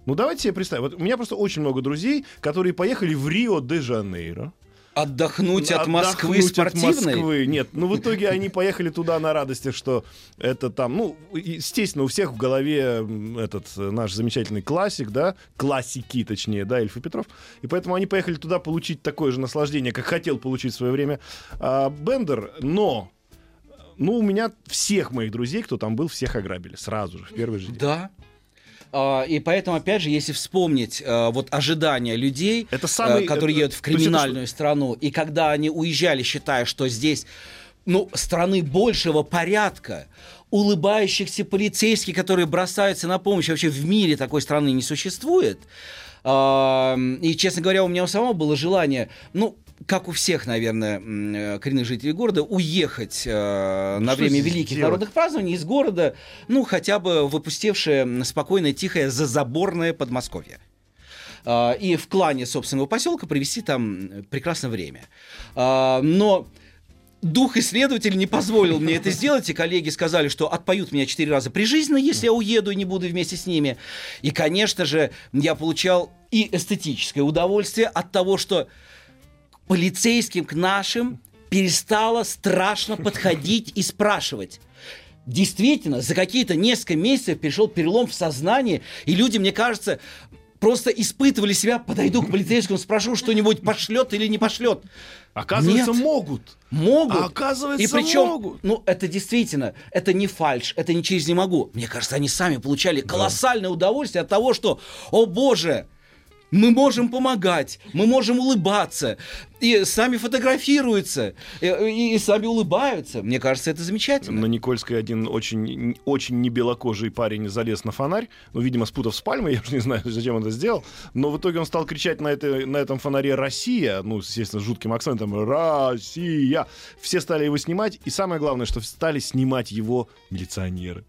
ну 0.06 0.14
давайте 0.14 0.42
себе 0.44 0.52
представим, 0.54 0.82
вот 0.84 0.94
у 0.94 0.98
меня 0.98 1.16
просто 1.16 1.36
очень 1.36 1.60
много 1.62 1.82
друзей, 1.82 2.24
которые 2.40 2.72
поехали 2.72 3.14
в 3.14 3.28
Рио-де-Жанейро. 3.28 4.52
Отдохнуть 4.94 5.70
от 5.70 5.86
Москвы 5.86 6.38
Отдохнуть 6.38 6.58
от 6.58 6.70
спортивной? 6.70 7.14
Москвы. 7.14 7.46
Нет, 7.46 7.68
ну 7.72 7.86
в 7.86 7.96
итоге 7.96 8.28
они 8.28 8.48
поехали 8.48 8.90
туда 8.90 9.18
на 9.20 9.32
радостях, 9.32 9.74
что 9.74 10.04
это 10.36 10.68
там, 10.70 10.96
ну, 10.96 11.16
естественно, 11.32 12.04
у 12.04 12.08
всех 12.08 12.32
в 12.32 12.36
голове 12.36 13.06
этот 13.38 13.66
э, 13.76 13.90
наш 13.90 14.12
замечательный 14.12 14.62
классик, 14.62 15.10
да, 15.10 15.36
классики, 15.56 16.24
точнее, 16.24 16.64
да, 16.64 16.80
Эльф 16.80 16.96
и 16.96 17.00
Петров. 17.00 17.26
И 17.62 17.66
поэтому 17.66 17.94
они 17.94 18.06
поехали 18.06 18.34
туда 18.34 18.58
получить 18.58 19.00
такое 19.02 19.30
же 19.30 19.40
наслаждение, 19.40 19.92
как 19.92 20.06
хотел 20.06 20.38
получить 20.38 20.74
в 20.74 20.76
свое 20.76 20.92
время 20.92 21.20
а, 21.60 21.90
Бендер, 21.90 22.52
но 22.60 23.10
ну, 24.00 24.14
у 24.14 24.22
меня 24.22 24.50
всех 24.66 25.12
моих 25.12 25.30
друзей, 25.30 25.62
кто 25.62 25.76
там 25.76 25.94
был, 25.94 26.08
всех 26.08 26.34
ограбили 26.34 26.74
сразу 26.74 27.18
же, 27.18 27.24
в 27.26 27.34
первый 27.34 27.60
же 27.60 27.66
день. 27.66 27.78
Да. 27.78 28.10
А, 28.92 29.22
И 29.22 29.38
поэтому, 29.38 29.76
опять 29.76 30.02
же, 30.02 30.10
если 30.10 30.32
вспомнить 30.32 31.02
э, 31.04 31.30
вот 31.30 31.46
ожидания 31.50 32.16
людей, 32.16 32.66
Это 32.70 32.86
самый, 32.88 33.24
э, 33.24 33.26
которые 33.26 33.56
это- 33.56 33.60
едут 33.66 33.76
в 33.76 33.82
то 33.82 33.90
есть 33.90 34.02
криминальную 34.02 34.46
страну, 34.46 34.94
и 34.94 35.10
когда 35.10 35.52
они 35.52 35.70
уезжали, 35.70 36.22
считая, 36.22 36.64
что 36.64 36.88
здесь 36.88 37.26
ну, 37.86 38.10
страны 38.14 38.62
большего 38.62 39.22
порядка, 39.22 40.06
улыбающихся 40.50 41.44
полицейских, 41.44 42.14
которые 42.14 42.46
бросаются 42.46 43.06
на 43.08 43.18
помощь, 43.18 43.48
вообще 43.48 43.68
в 43.68 43.84
мире 43.86 44.16
такой 44.16 44.42
страны 44.42 44.70
не 44.72 44.82
существует. 44.82 45.58
А, 46.24 46.96
И, 47.22 47.34
честно 47.36 47.62
говоря, 47.62 47.84
у 47.84 47.88
меня 47.88 48.04
у 48.04 48.06
самого 48.06 48.32
было 48.34 48.56
желание, 48.56 49.08
ну, 49.32 49.56
как 49.86 50.08
у 50.08 50.12
всех, 50.12 50.46
наверное, 50.46 51.00
э, 51.00 51.58
коренных 51.58 51.86
жителей 51.86 52.12
города, 52.12 52.42
уехать 52.42 53.22
э, 53.26 53.98
на 53.98 54.12
Что 54.12 54.22
время 54.22 54.40
великих 54.40 54.76
делать? 54.76 54.82
народных 54.82 55.12
празднований 55.12 55.54
из 55.54 55.64
города, 55.64 56.14
ну, 56.48 56.64
хотя 56.64 56.98
бы 56.98 57.26
м, 58.02 58.24
спокойное, 58.24 58.72
тихое, 58.72 59.10
зазаборное 59.10 59.92
Подмосковье. 59.92 60.58
А, 61.44 61.72
И 61.72 61.96
в 61.96 62.08
клане 62.08 62.44
собственного 62.46 62.86
поселка 62.86 63.26
провести 63.26 63.62
там 63.62 64.24
прекрасное 64.30 64.70
время. 64.70 65.02
А, 65.54 66.02
Но 66.02 66.46
дух 67.22 67.56
исследователя 67.56 68.14
не 68.16 68.26
позволил 68.26 68.78
мне 68.80 68.96
это 68.96 69.10
сделать, 69.10 69.48
и 69.48 69.54
коллеги 69.54 69.88
сказали, 69.88 70.28
что 70.28 70.52
отпоют 70.52 70.92
меня 70.92 71.06
четыре 71.06 71.30
раза 71.32 71.50
прижизненно, 71.50 71.96
если 71.98 72.26
я 72.26 72.32
уеду 72.32 72.70
и 72.70 72.76
не 72.76 72.84
буду 72.84 73.06
вместе 73.08 73.36
с 73.36 73.46
ними. 73.46 73.76
И, 74.22 74.30
конечно 74.30 74.84
же, 74.84 75.10
я 75.32 75.54
получал 75.54 76.12
и 76.30 76.48
эстетическое 76.54 77.22
удовольствие 77.24 77.88
от 77.88 78.12
того, 78.12 78.36
что 78.36 78.68
полицейским 79.70 80.44
к 80.44 80.54
нашим 80.54 81.20
перестало 81.48 82.24
страшно 82.24 82.96
подходить 82.96 83.70
и 83.76 83.82
спрашивать. 83.82 84.60
Действительно, 85.26 86.00
за 86.00 86.16
какие-то 86.16 86.56
несколько 86.56 86.96
месяцев 86.96 87.38
перешел 87.38 87.68
перелом 87.68 88.08
в 88.08 88.12
сознании, 88.12 88.82
и 89.04 89.14
люди, 89.14 89.38
мне 89.38 89.52
кажется, 89.52 90.00
просто 90.58 90.90
испытывали 90.90 91.52
себя, 91.52 91.78
подойду 91.78 92.22
к 92.22 92.32
полицейскому, 92.32 92.80
спрошу 92.80 93.14
что-нибудь, 93.14 93.62
пошлет 93.62 94.12
или 94.12 94.26
не 94.26 94.38
пошлет. 94.38 94.82
Оказывается, 95.34 95.92
Нет. 95.92 96.02
могут. 96.02 96.58
Могут. 96.72 97.22
А 97.22 97.26
оказывается, 97.26 97.84
и 97.84 97.86
причем, 97.86 98.26
могут. 98.26 98.64
ну, 98.64 98.82
это 98.86 99.06
действительно, 99.06 99.74
это 99.92 100.12
не 100.12 100.26
фальш, 100.26 100.74
это 100.76 100.92
не 100.92 101.04
через 101.04 101.28
не 101.28 101.34
могу. 101.34 101.70
Мне 101.74 101.86
кажется, 101.86 102.16
они 102.16 102.28
сами 102.28 102.56
получали 102.56 103.02
колоссальное 103.02 103.70
удовольствие 103.70 104.22
от 104.22 104.28
того, 104.28 104.52
что, 104.52 104.80
о 105.12 105.26
боже, 105.26 105.86
мы 106.50 106.70
можем 106.70 107.08
помогать, 107.08 107.78
мы 107.92 108.06
можем 108.06 108.38
улыбаться, 108.38 109.18
и 109.60 109.84
сами 109.84 110.16
фотографируются, 110.16 111.34
и, 111.60 112.14
и- 112.14 112.18
сами 112.18 112.46
улыбаются. 112.46 113.22
Мне 113.22 113.38
кажется, 113.38 113.70
это 113.70 113.82
замечательно. 113.82 114.40
На 114.40 114.46
Никольской 114.46 114.98
один 114.98 115.28
очень, 115.28 115.96
очень 116.04 116.40
небелокожий 116.40 117.10
парень 117.10 117.48
залез 117.48 117.84
на 117.84 117.92
фонарь, 117.92 118.28
ну, 118.52 118.60
видимо, 118.60 118.86
спутав 118.86 119.14
с 119.14 119.20
пальмой, 119.20 119.54
я 119.54 119.60
уже 119.60 119.72
не 119.74 119.80
знаю, 119.80 120.02
зачем 120.04 120.36
он 120.36 120.42
это 120.42 120.50
сделал, 120.50 120.84
но 121.14 121.30
в 121.30 121.38
итоге 121.38 121.58
он 121.60 121.66
стал 121.66 121.84
кричать 121.84 122.20
на, 122.20 122.28
этой, 122.28 122.66
на 122.66 122.78
этом 122.78 122.98
фонаре 122.98 123.34
«Россия», 123.34 124.02
ну, 124.02 124.18
естественно, 124.18 124.62
с 124.62 124.64
жутким 124.64 124.92
акцентом 124.92 125.34
«Россия». 125.48 126.66
Все 127.00 127.20
стали 127.20 127.44
его 127.44 127.56
снимать, 127.58 128.00
и 128.04 128.10
самое 128.10 128.40
главное, 128.40 128.66
что 128.66 128.80
стали 128.80 129.18
снимать 129.18 129.70
его 129.70 130.08
милиционеры. 130.30 131.04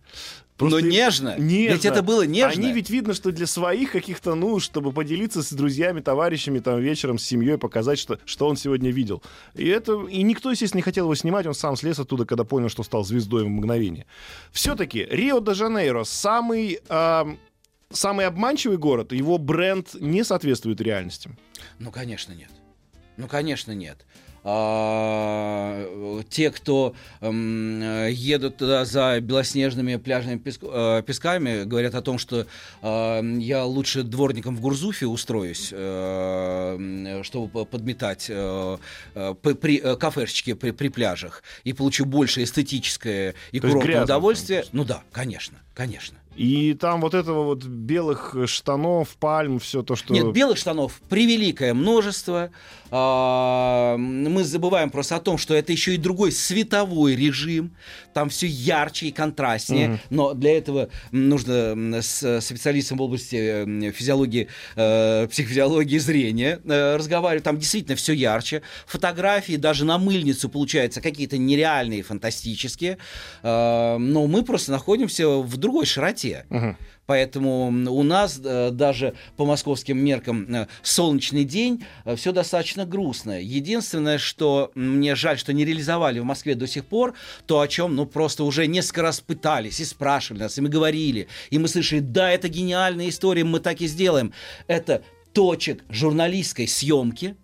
Но 0.70 0.80
нежно. 0.80 1.36
Ведь 1.38 1.86
это 1.86 2.02
было 2.04 2.24
нежно. 2.24 2.62
Они 2.62 2.74
ведь 2.74 2.90
видно, 2.90 3.14
что 3.14 3.32
для 3.32 3.48
своих 3.48 3.92
каких-то, 3.92 4.36
ну, 4.36 4.60
чтобы 4.60 4.92
поделиться 4.92 5.42
с 5.42 5.52
друзьями, 5.52 6.02
товарищами, 6.02 6.60
там, 6.60 6.80
вечером 6.80 7.18
с 7.18 7.24
семьей, 7.24 7.58
показать, 7.58 8.00
что, 8.00 8.20
что 8.26 8.48
он 8.48 8.58
сегодня 8.58 8.92
видел. 8.92 9.22
И 9.56 9.68
это... 9.68 10.06
И 10.10 10.22
никто, 10.24 10.52
естественно, 10.52 10.80
не 10.80 10.84
хотел 10.84 11.06
его 11.06 11.16
снимать, 11.16 11.46
он 11.46 11.54
сам 11.54 11.76
слез 11.76 12.00
оттуда, 12.00 12.26
когда 12.26 12.44
понял, 12.44 12.70
что 12.70 12.84
стал 12.84 13.04
звездой 13.04 13.44
в 13.44 13.50
мгновение. 13.50 14.06
Все-таки 14.52 15.08
Рио-де-Жанейро 15.10 16.04
самый... 16.04 16.80
ам, 16.90 17.38
Самый 17.94 18.26
обманчивый 18.26 18.78
город, 18.78 19.12
его 19.12 19.38
бренд 19.38 19.96
не 19.96 20.24
соответствует 20.24 20.80
реальности. 20.80 21.30
Ну, 21.78 21.92
конечно, 21.92 22.32
нет. 22.32 22.50
Ну, 23.18 23.28
конечно, 23.28 23.74
нет. 23.74 24.06
А, 24.44 26.22
те, 26.30 26.50
кто 26.52 26.96
м, 27.22 27.82
э, 27.82 28.12
едут 28.12 28.58
туда 28.58 28.86
за 28.86 29.20
белоснежными 29.22 29.98
пляжными 29.98 30.42
э, 30.46 31.04
песками, 31.04 31.64
говорят 31.64 31.96
о 31.96 32.02
том, 32.02 32.18
что 32.18 32.48
э, 32.82 33.22
я 33.40 33.66
лучше 33.66 34.04
дворником 34.04 34.56
в 34.56 34.62
Гурзуфе 34.62 35.06
устроюсь, 35.08 35.70
э, 35.72 37.22
чтобы 37.24 37.48
по- 37.50 37.66
подметать 37.66 38.28
при, 38.28 39.96
кафешечки 39.96 40.54
при, 40.54 40.72
при 40.72 40.90
пляжах 40.90 41.44
и 41.64 41.74
получу 41.74 42.06
больше 42.06 42.44
эстетическое 42.44 43.36
и 43.52 43.60
То 43.60 43.68
курортное 43.68 44.04
удовольствие. 44.04 44.66
Ну 44.72 44.84
да, 44.84 45.04
конечно, 45.12 45.58
конечно. 45.74 46.18
И 46.36 46.74
там 46.74 47.02
вот 47.02 47.14
этого 47.14 47.44
вот 47.44 47.66
белых 47.66 48.36
штанов, 48.46 49.10
пальм, 49.18 49.60
все 49.60 49.84
то, 49.84 49.96
что... 49.96 50.14
Нет, 50.14 50.32
белых 50.32 50.58
штанов 50.58 51.02
превеликое 51.10 51.74
множество. 51.74 52.52
А, 52.92 53.96
Мы 53.98 54.44
забываем 54.44 54.90
просто 54.90 55.16
о 55.16 55.20
том, 55.20 55.38
что 55.38 55.54
это 55.56 55.72
еще 55.72 55.96
и 55.96 55.98
другой 55.98 56.32
световой 56.32 57.16
режим. 57.16 57.76
Там 58.14 58.30
все 58.30 58.48
ярче 58.48 59.08
и 59.08 59.12
контрастнее. 59.12 59.88
Мгм. 59.88 60.00
Но 60.10 60.34
для 60.34 60.58
этого 60.58 60.90
нужно 61.12 62.02
с 62.02 62.42
специалистом 62.42 62.98
в 62.98 63.02
области 63.02 63.36
э, 63.36 63.92
физиологии, 63.92 64.50
э, 64.76 65.28
психофизиологии 65.30 65.98
зрения 65.98 66.60
э, 66.66 66.98
разговаривать. 66.98 67.44
Там 67.46 67.58
действительно 67.58 67.96
все 67.96 68.14
ярче. 68.14 68.62
Фотографии 68.86 69.56
даже 69.56 69.86
на 69.86 69.98
мыльницу 69.98 70.50
получаются 70.50 71.00
какие-то 71.02 71.38
нереальные, 71.38 72.04
фантастические. 72.04 72.98
А, 73.44 73.98
Но 73.98 74.28
мы 74.28 74.44
просто 74.44 74.72
находимся 74.72 75.28
в 75.30 75.58
другой 75.58 75.86
широте. 75.86 76.46
Мгм. 76.50 76.78
Поэтому 77.06 77.68
у 77.68 78.04
нас 78.04 78.40
э, 78.44 78.70
даже 78.72 79.16
по 79.36 79.46
московским 79.46 79.98
меркам 79.98 80.54
э, 80.54 80.68
солнечный 80.82 81.44
день 81.44 81.84
все 82.16 82.32
достаточно 82.32 82.86
грустно. 82.86 83.42
Единственное, 83.42 84.18
что 84.18 84.72
мне 84.76 85.16
жаль, 85.16 85.38
что 85.38 85.54
не 85.54 85.66
реализовали 85.66 86.20
в 86.20 86.26
Москве 86.26 86.56
до 86.56 86.68
сих 86.68 86.86
пор, 86.86 87.14
то, 87.46 87.60
о 87.60 87.68
чем 87.68 87.96
ну, 87.96 88.06
просто 88.06 88.44
уже 88.44 88.68
несколько 88.68 89.02
раз 89.02 89.20
пытались 89.20 89.80
и 89.80 89.86
спрашивали 89.86 90.44
нас, 90.44 90.58
и 90.58 90.62
мы 90.62 90.70
говорили, 90.70 91.28
и 91.50 91.58
мы 91.58 91.68
слышали, 91.68 92.00
да, 92.00 92.32
это 92.32 92.48
гениальная 92.48 93.10
история, 93.10 93.44
мы 93.44 93.60
так 93.60 93.82
и 93.82 93.88
сделаем. 93.88 94.34
Это 94.68 95.04
точек 95.34 95.84
журналистской 95.90 96.68
съемки, 96.68 97.36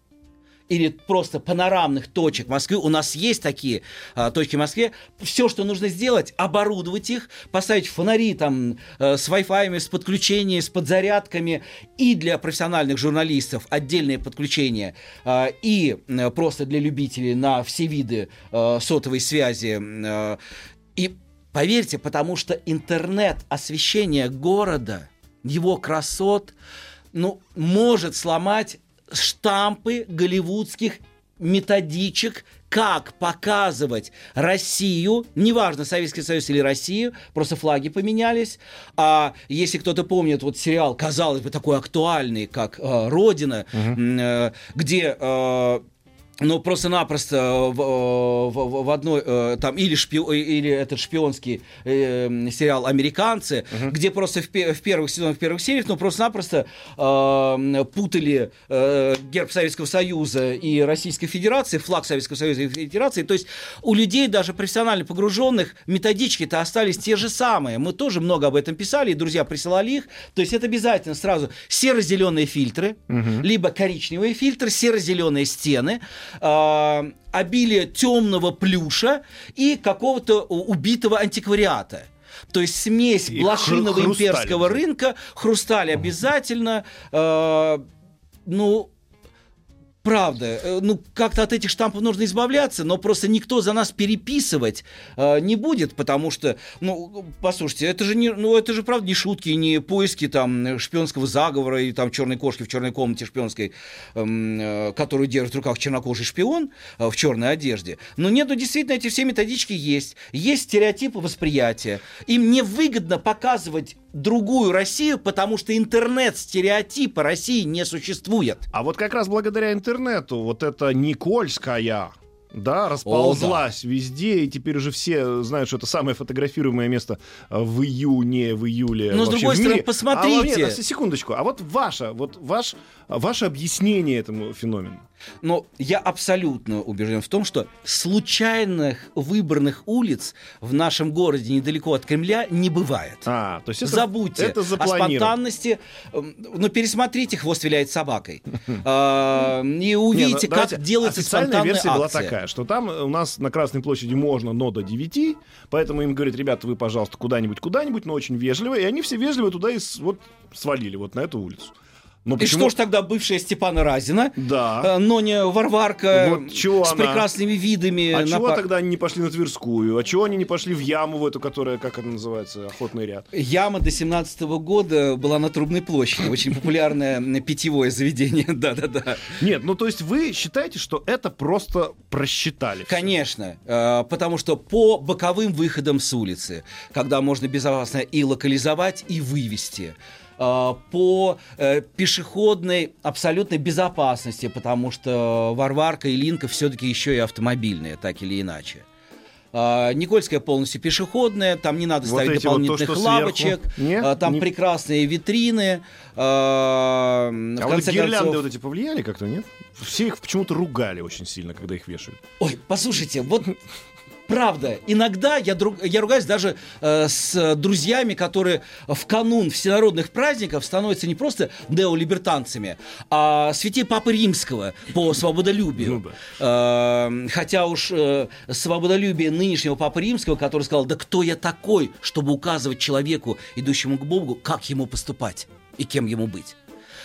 или 0.69 0.89
просто 0.89 1.39
панорамных 1.39 2.07
точек 2.07 2.47
Москвы. 2.47 2.77
У 2.77 2.89
нас 2.89 3.15
есть 3.15 3.41
такие 3.41 3.81
а, 4.15 4.31
точки 4.31 4.55
в 4.55 4.59
Москве. 4.59 4.91
Все, 5.19 5.49
что 5.49 5.63
нужно 5.63 5.87
сделать, 5.87 6.33
оборудовать 6.37 7.09
их, 7.09 7.29
поставить 7.51 7.87
фонари 7.87 8.33
там 8.33 8.77
э, 8.99 9.17
с 9.17 9.29
Wi-Fi, 9.29 9.79
с 9.79 9.87
подключением, 9.87 10.61
с 10.61 10.69
подзарядками. 10.69 11.63
И 11.97 12.15
для 12.15 12.37
профессиональных 12.37 12.97
журналистов 12.97 13.65
отдельные 13.69 14.19
подключения. 14.19 14.95
а, 15.23 15.47
и 15.61 15.97
э, 16.07 16.31
просто 16.31 16.65
для 16.65 16.79
любителей 16.79 17.35
на 17.35 17.63
все 17.63 17.87
виды 17.87 18.29
э, 18.51 18.79
сотовой 18.81 19.19
связи. 19.19 19.79
э, 19.81 20.37
и 20.95 21.17
поверьте, 21.53 21.97
потому 21.97 22.35
что 22.35 22.53
интернет, 22.65 23.37
освещение 23.49 24.29
города, 24.29 25.09
его 25.43 25.77
красот, 25.77 26.53
ну, 27.13 27.41
может 27.55 28.15
сломать 28.15 28.77
штампы 29.11 30.05
голливудских 30.07 30.93
методичек, 31.39 32.45
как 32.69 33.13
показывать 33.13 34.11
Россию, 34.33 35.25
неважно, 35.35 35.85
Советский 35.85 36.21
Союз 36.21 36.49
или 36.49 36.59
Россию, 36.59 37.13
просто 37.33 37.55
флаги 37.55 37.89
поменялись. 37.89 38.59
А 38.97 39.33
если 39.47 39.77
кто-то 39.77 40.03
помнит 40.03 40.43
вот 40.43 40.57
сериал, 40.57 40.95
казалось 40.95 41.41
бы, 41.41 41.49
такой 41.49 41.77
актуальный, 41.77 42.47
как 42.47 42.79
э, 42.79 43.07
«Родина», 43.09 43.65
м, 43.71 44.19
э, 44.19 44.51
где... 44.75 45.15
э, 45.19 45.79
ну, 46.39 46.59
просто-напросто 46.59 47.71
в, 47.73 47.81
э, 47.81 48.49
в- 48.51 48.83
в 48.83 48.89
одной, 48.91 49.21
э, 49.25 49.57
там, 49.59 49.75
или, 49.77 49.95
шпио, 49.95 50.31
или 50.33 50.69
этот 50.69 50.99
шпионский 50.99 51.61
э, 51.83 52.49
сериал 52.51 52.85
«Американцы», 52.85 53.65
где 53.91 54.11
просто 54.11 54.41
в, 54.41 54.45
в 54.47 54.81
первых 54.81 55.09
сезонах, 55.09 55.35
в 55.37 55.39
первых 55.39 55.61
сериях, 55.61 55.85
ну, 55.87 55.97
просто-напросто 55.97 56.65
э, 56.97 57.85
путали 57.93 58.51
э, 58.69 59.15
герб 59.31 59.51
Советского 59.51 59.85
Союза 59.85 60.53
и 60.53 60.79
Российской 60.81 61.27
Федерации, 61.27 61.77
флаг 61.77 62.05
Советского 62.05 62.37
Союза 62.37 62.63
и 62.63 62.67
Федерации. 62.67 63.23
То 63.23 63.33
есть 63.33 63.47
у 63.81 63.93
людей, 63.93 64.27
даже 64.27 64.53
профессионально 64.53 65.05
погруженных, 65.05 65.75
методички-то 65.87 66.61
остались 66.61 66.97
те 66.97 67.15
же 67.15 67.29
самые. 67.29 67.77
Мы 67.77 67.93
тоже 67.93 68.21
много 68.21 68.47
об 68.47 68.55
этом 68.55 68.75
писали, 68.75 69.11
и 69.11 69.13
друзья 69.13 69.43
присылали 69.43 69.91
их. 69.91 70.07
То 70.35 70.41
есть 70.41 70.53
это 70.53 70.67
обязательно 70.67 71.15
сразу 71.15 71.49
серо-зеленые 71.67 72.45
фильтры, 72.45 72.95
либо 73.43 73.69
коричневые 73.71 74.33
фильтры, 74.33 74.69
серо-зеленые 74.69 75.45
стены, 75.45 76.01
а, 76.41 77.05
обилие 77.31 77.85
темного 77.85 78.51
плюша 78.51 79.23
и 79.55 79.75
какого-то 79.75 80.41
убитого 80.43 81.19
антиквариата. 81.19 82.03
То 82.51 82.61
есть 82.61 82.75
смесь 82.75 83.29
И 83.29 83.41
блошиного 83.41 83.99
хру- 83.99 84.05
имперского 84.13 84.69
рынка, 84.69 85.15
хрусталь 85.35 85.91
обязательно. 85.91 86.83
а, 87.11 87.83
ну, 88.45 88.89
правда, 90.07 90.59
э, 90.63 90.79
ну 90.81 91.01
как-то 91.13 91.43
от 91.43 91.53
этих 91.53 91.69
штампов 91.69 92.01
нужно 92.01 92.23
избавляться, 92.23 92.83
но 92.83 92.97
просто 92.97 93.27
никто 93.27 93.61
за 93.61 93.73
нас 93.73 93.91
переписывать 93.91 94.83
э, 95.17 95.39
не 95.39 95.55
будет, 95.55 95.95
потому 95.95 96.31
что, 96.31 96.57
ну, 96.79 97.25
послушайте, 97.41 97.87
это 97.87 98.03
же 98.03 98.15
не, 98.15 98.31
ну 98.31 98.57
это 98.57 98.73
же 98.73 98.83
правда 98.83 99.05
не 99.05 99.13
шутки, 99.13 99.49
не 99.49 99.81
поиски 99.81 100.27
там 100.27 100.79
шпионского 100.79 101.27
заговора 101.27 101.81
и 101.81 101.91
там 101.91 102.11
черной 102.11 102.37
кошки 102.37 102.63
в 102.63 102.67
черной 102.67 102.91
комнате 102.91 103.25
шпионской, 103.25 103.73
эм, 104.15 104.59
э, 104.59 104.93
которую 104.93 105.27
держит 105.27 105.53
в 105.53 105.57
руках 105.57 105.77
чернокожий 105.77 106.25
шпион 106.25 106.71
э, 106.97 107.09
в 107.09 107.15
черной 107.15 107.51
одежде. 107.51 107.97
Но 108.15 108.29
нет, 108.29 108.47
ну 108.47 108.55
действительно 108.55 108.95
эти 108.95 109.09
все 109.09 109.25
методички 109.25 109.73
есть, 109.73 110.15
есть 110.31 110.63
стереотипы 110.63 111.19
восприятия. 111.19 111.99
Им 112.27 112.51
невыгодно 112.51 113.19
показывать 113.19 113.97
другую 114.13 114.71
Россию, 114.71 115.19
потому 115.19 115.57
что 115.57 115.77
интернет 115.77 116.37
стереотипа 116.37 117.23
России 117.23 117.63
не 117.63 117.85
существует. 117.85 118.57
А 118.71 118.83
вот 118.83 118.97
как 118.97 119.13
раз 119.13 119.27
благодаря 119.27 119.73
интернету 119.73 119.96
вот 120.43 120.63
эта 120.63 120.93
Никольская, 120.93 122.11
да, 122.53 122.89
расползлась 122.89 123.83
везде, 123.83 124.39
и 124.39 124.47
теперь 124.47 124.77
уже 124.77 124.91
все 124.91 125.43
знают, 125.43 125.69
что 125.69 125.77
это 125.77 125.85
самое 125.85 126.15
фотографируемое 126.15 126.87
место 126.87 127.19
в 127.49 127.83
июне, 127.83 128.55
в 128.55 128.65
июле. 128.65 129.13
Но, 129.13 129.25
с 129.25 129.29
другой 129.29 129.55
стороны, 129.55 129.83
посмотрите. 129.83 130.53
А, 130.53 130.57
нет, 130.59 130.79
а, 130.79 130.83
секундочку, 130.83 131.33
а 131.33 131.43
вот 131.43 131.61
ваше, 131.61 132.11
вот 132.11 132.37
ваш, 132.39 132.75
ваше 133.07 133.45
объяснение 133.45 134.19
этому 134.19 134.53
феномену. 134.53 134.99
Но 135.41 135.65
я 135.77 135.97
абсолютно 135.97 136.81
убежден 136.81 137.21
в 137.21 137.27
том, 137.27 137.43
что 137.43 137.67
случайных 137.83 138.97
выбранных 139.15 139.83
улиц 139.85 140.35
в 140.61 140.73
нашем 140.73 141.11
городе 141.11 141.53
недалеко 141.53 141.93
от 141.93 142.05
Кремля 142.05 142.47
не 142.49 142.69
бывает. 142.69 143.17
А, 143.25 143.61
то 143.61 143.69
есть 143.69 143.81
это, 143.81 143.91
Забудьте 143.91 144.45
это 144.45 144.61
о 144.61 144.87
спонтанности. 144.87 145.79
Эм, 146.13 146.35
Ну, 146.37 146.69
пересмотрите 146.69 147.37
«Хвост 147.37 147.63
виляет 147.63 147.89
собакой». 147.89 148.43
А, 148.85 149.61
И 149.63 149.67
Не, 149.67 149.95
увидите, 149.97 150.47
ну, 150.49 150.55
как 150.55 150.81
делается 150.81 151.21
спонтанная 151.21 151.63
версия 151.63 151.91
была 151.91 152.05
акция. 152.05 152.46
Что 152.47 152.65
там 152.65 152.87
у 152.87 153.07
нас 153.07 153.37
на 153.37 153.51
Красной 153.51 153.81
площади 153.81 154.13
можно, 154.13 154.53
но 154.53 154.71
до 154.71 154.81
9, 154.81 155.37
поэтому 155.69 156.01
им 156.01 156.15
говорят, 156.15 156.35
ребята, 156.35 156.67
вы, 156.67 156.75
пожалуйста, 156.75 157.17
куда-нибудь, 157.17 157.59
куда-нибудь, 157.59 158.05
но 158.05 158.13
очень 158.13 158.35
вежливо, 158.35 158.77
и 158.77 158.83
они 158.83 159.01
все 159.01 159.17
вежливо 159.17 159.51
туда 159.51 159.69
и 159.69 159.77
вот 159.99 160.19
свалили, 160.53 160.95
вот 160.95 161.15
на 161.15 161.21
эту 161.21 161.39
улицу. 161.39 161.73
Но 162.27 162.35
И 162.35 162.45
что 162.45 162.69
ж 162.69 162.73
тогда 162.73 163.01
бывшая 163.01 163.39
Степана 163.39 163.85
Разина, 163.85 164.33
Да. 164.35 164.81
э, 164.83 164.97
но 164.97 165.21
не 165.21 165.43
Варварка 165.45 166.27
Вот 166.29 166.53
чего 166.53 166.83
с 166.83 166.91
она? 166.91 167.05
прекрасными 167.05 167.53
видами. 167.53 168.11
А 168.11 168.19
на 168.19 168.27
чего 168.27 168.47
пар- 168.47 168.57
тогда 168.57 168.75
они 168.77 168.89
не 168.89 168.97
пошли 168.97 169.23
на 169.23 169.29
Тверскую? 169.31 169.97
А 169.97 170.03
чего 170.03 170.25
они 170.25 170.35
не 170.35 170.43
пошли 170.43 170.73
в 170.75 170.79
яму 170.79 171.19
в 171.19 171.25
эту, 171.25 171.39
которая, 171.39 171.77
как 171.77 171.97
это 171.97 172.07
называется, 172.07 172.65
охотный 172.67 173.05
ряд? 173.05 173.25
Яма 173.31 173.79
до 173.79 173.89
17 173.89 174.41
года 174.59 175.15
была 175.15 175.39
на 175.39 175.49
Трубной 175.49 175.81
площади. 175.81 176.27
Очень 176.29 176.53
популярное 176.53 177.21
питьевое 177.39 177.91
заведение. 177.91 178.45
Да-да-да. 178.53 179.15
Нет, 179.41 179.63
ну 179.63 179.75
то 179.75 179.85
есть 179.85 180.01
вы 180.01 180.33
считаете, 180.33 180.79
что 180.79 181.03
это 181.07 181.29
просто 181.29 181.93
просчитали? 182.09 182.83
Конечно, 182.83 183.55
э, 183.65 184.03
потому 184.09 184.37
что 184.37 184.57
по 184.57 184.97
боковым 184.97 185.53
выходам 185.53 186.01
с 186.01 186.13
улицы, 186.13 186.65
когда 186.93 187.21
можно 187.21 187.47
безопасно 187.47 187.99
и 187.99 188.23
локализовать, 188.25 189.05
и 189.07 189.21
вывести, 189.21 189.95
э, 189.97 190.01
по 190.37 191.37
э, 191.57 191.81
пешеходной 191.81 192.93
абсолютной 193.03 193.57
безопасности, 193.57 194.47
потому 194.47 194.91
что 194.91 195.53
Варварка 195.55 196.07
и 196.09 196.15
Линка 196.15 196.47
все-таки 196.47 196.87
еще 196.87 197.15
и 197.15 197.19
автомобильные, 197.19 197.97
так 197.97 198.21
или 198.21 198.41
иначе. 198.41 198.83
А, 199.53 199.91
Никольская 199.93 200.39
полностью 200.39 200.81
пешеходная, 200.81 201.55
там 201.55 201.79
не 201.79 201.85
надо 201.85 202.05
Вот 202.07 202.21
ставить 202.21 202.39
эти 202.39 202.47
вот 202.47 202.55
то, 202.57 202.59
дополнительных 202.77 202.97
лавочек, 202.97 203.59
Не? 203.77 203.99
а, 203.99 204.15
там 204.15 204.33
Не- 204.33 204.39
прекрасные 204.41 205.05
витрины. 205.05 205.81
а, 206.15 207.29
в 207.31 207.61
А 207.63 207.67
вот 207.67 207.79
гирлянды 207.81 208.17
концов- 208.17 208.35
вот 208.35 208.45
эти 208.45 208.57
повлияли 208.57 209.01
как-то, 209.01 209.25
нет? 209.25 209.45
Все 209.73 210.07
их 210.07 210.17
почему-то 210.19 210.53
ругали 210.53 211.01
очень 211.01 211.25
сильно, 211.25 211.53
когда 211.53 211.75
их 211.75 211.87
вешают. 211.87 212.19
Ой, 212.39 212.59
послушайте, 212.67 213.21
вот 213.21 213.43
правда, 214.27 214.79
иногда 214.87 215.37
я, 215.37 215.55
друг- 215.55 215.83
я 215.83 216.01
ругаюсь 216.01 216.25
даже 216.25 216.55
э, 216.81 217.07
с 217.07 217.55
друзьями, 217.55 218.13
которые 218.13 218.61
в 218.87 219.05
канун 219.05 219.49
всенародных 219.49 220.11
праздников 220.11 220.65
становятся 220.65 221.07
не 221.07 221.15
просто 221.15 221.49
неолибертанцами, 221.69 222.77
а 223.09 223.53
святей 223.53 223.85
Папы 223.85 224.11
Римского 224.13 224.73
по 224.93 225.13
свободолюбию. 225.13 226.03
Ну 226.03 226.11
Э, 226.39 227.27
хотя 227.31 227.65
уж 227.65 227.89
э, 227.91 228.27
свободолюбие 228.49 229.31
нынешнего 229.31 229.75
Папы 229.75 230.01
Римского, 230.01 230.35
который 230.35 230.63
сказал, 230.63 230.85
да 230.85 230.95
кто 230.95 231.23
я 231.23 231.35
такой, 231.35 231.91
чтобы 232.01 232.31
указывать 232.31 232.79
человеку, 232.79 233.37
идущему 233.55 233.97
к 233.97 234.05
Богу, 234.05 234.35
как 234.35 234.69
ему 234.69 234.85
поступать 234.85 235.47
и 235.77 235.83
кем 235.83 236.05
ему 236.05 236.27
быть. 236.27 236.55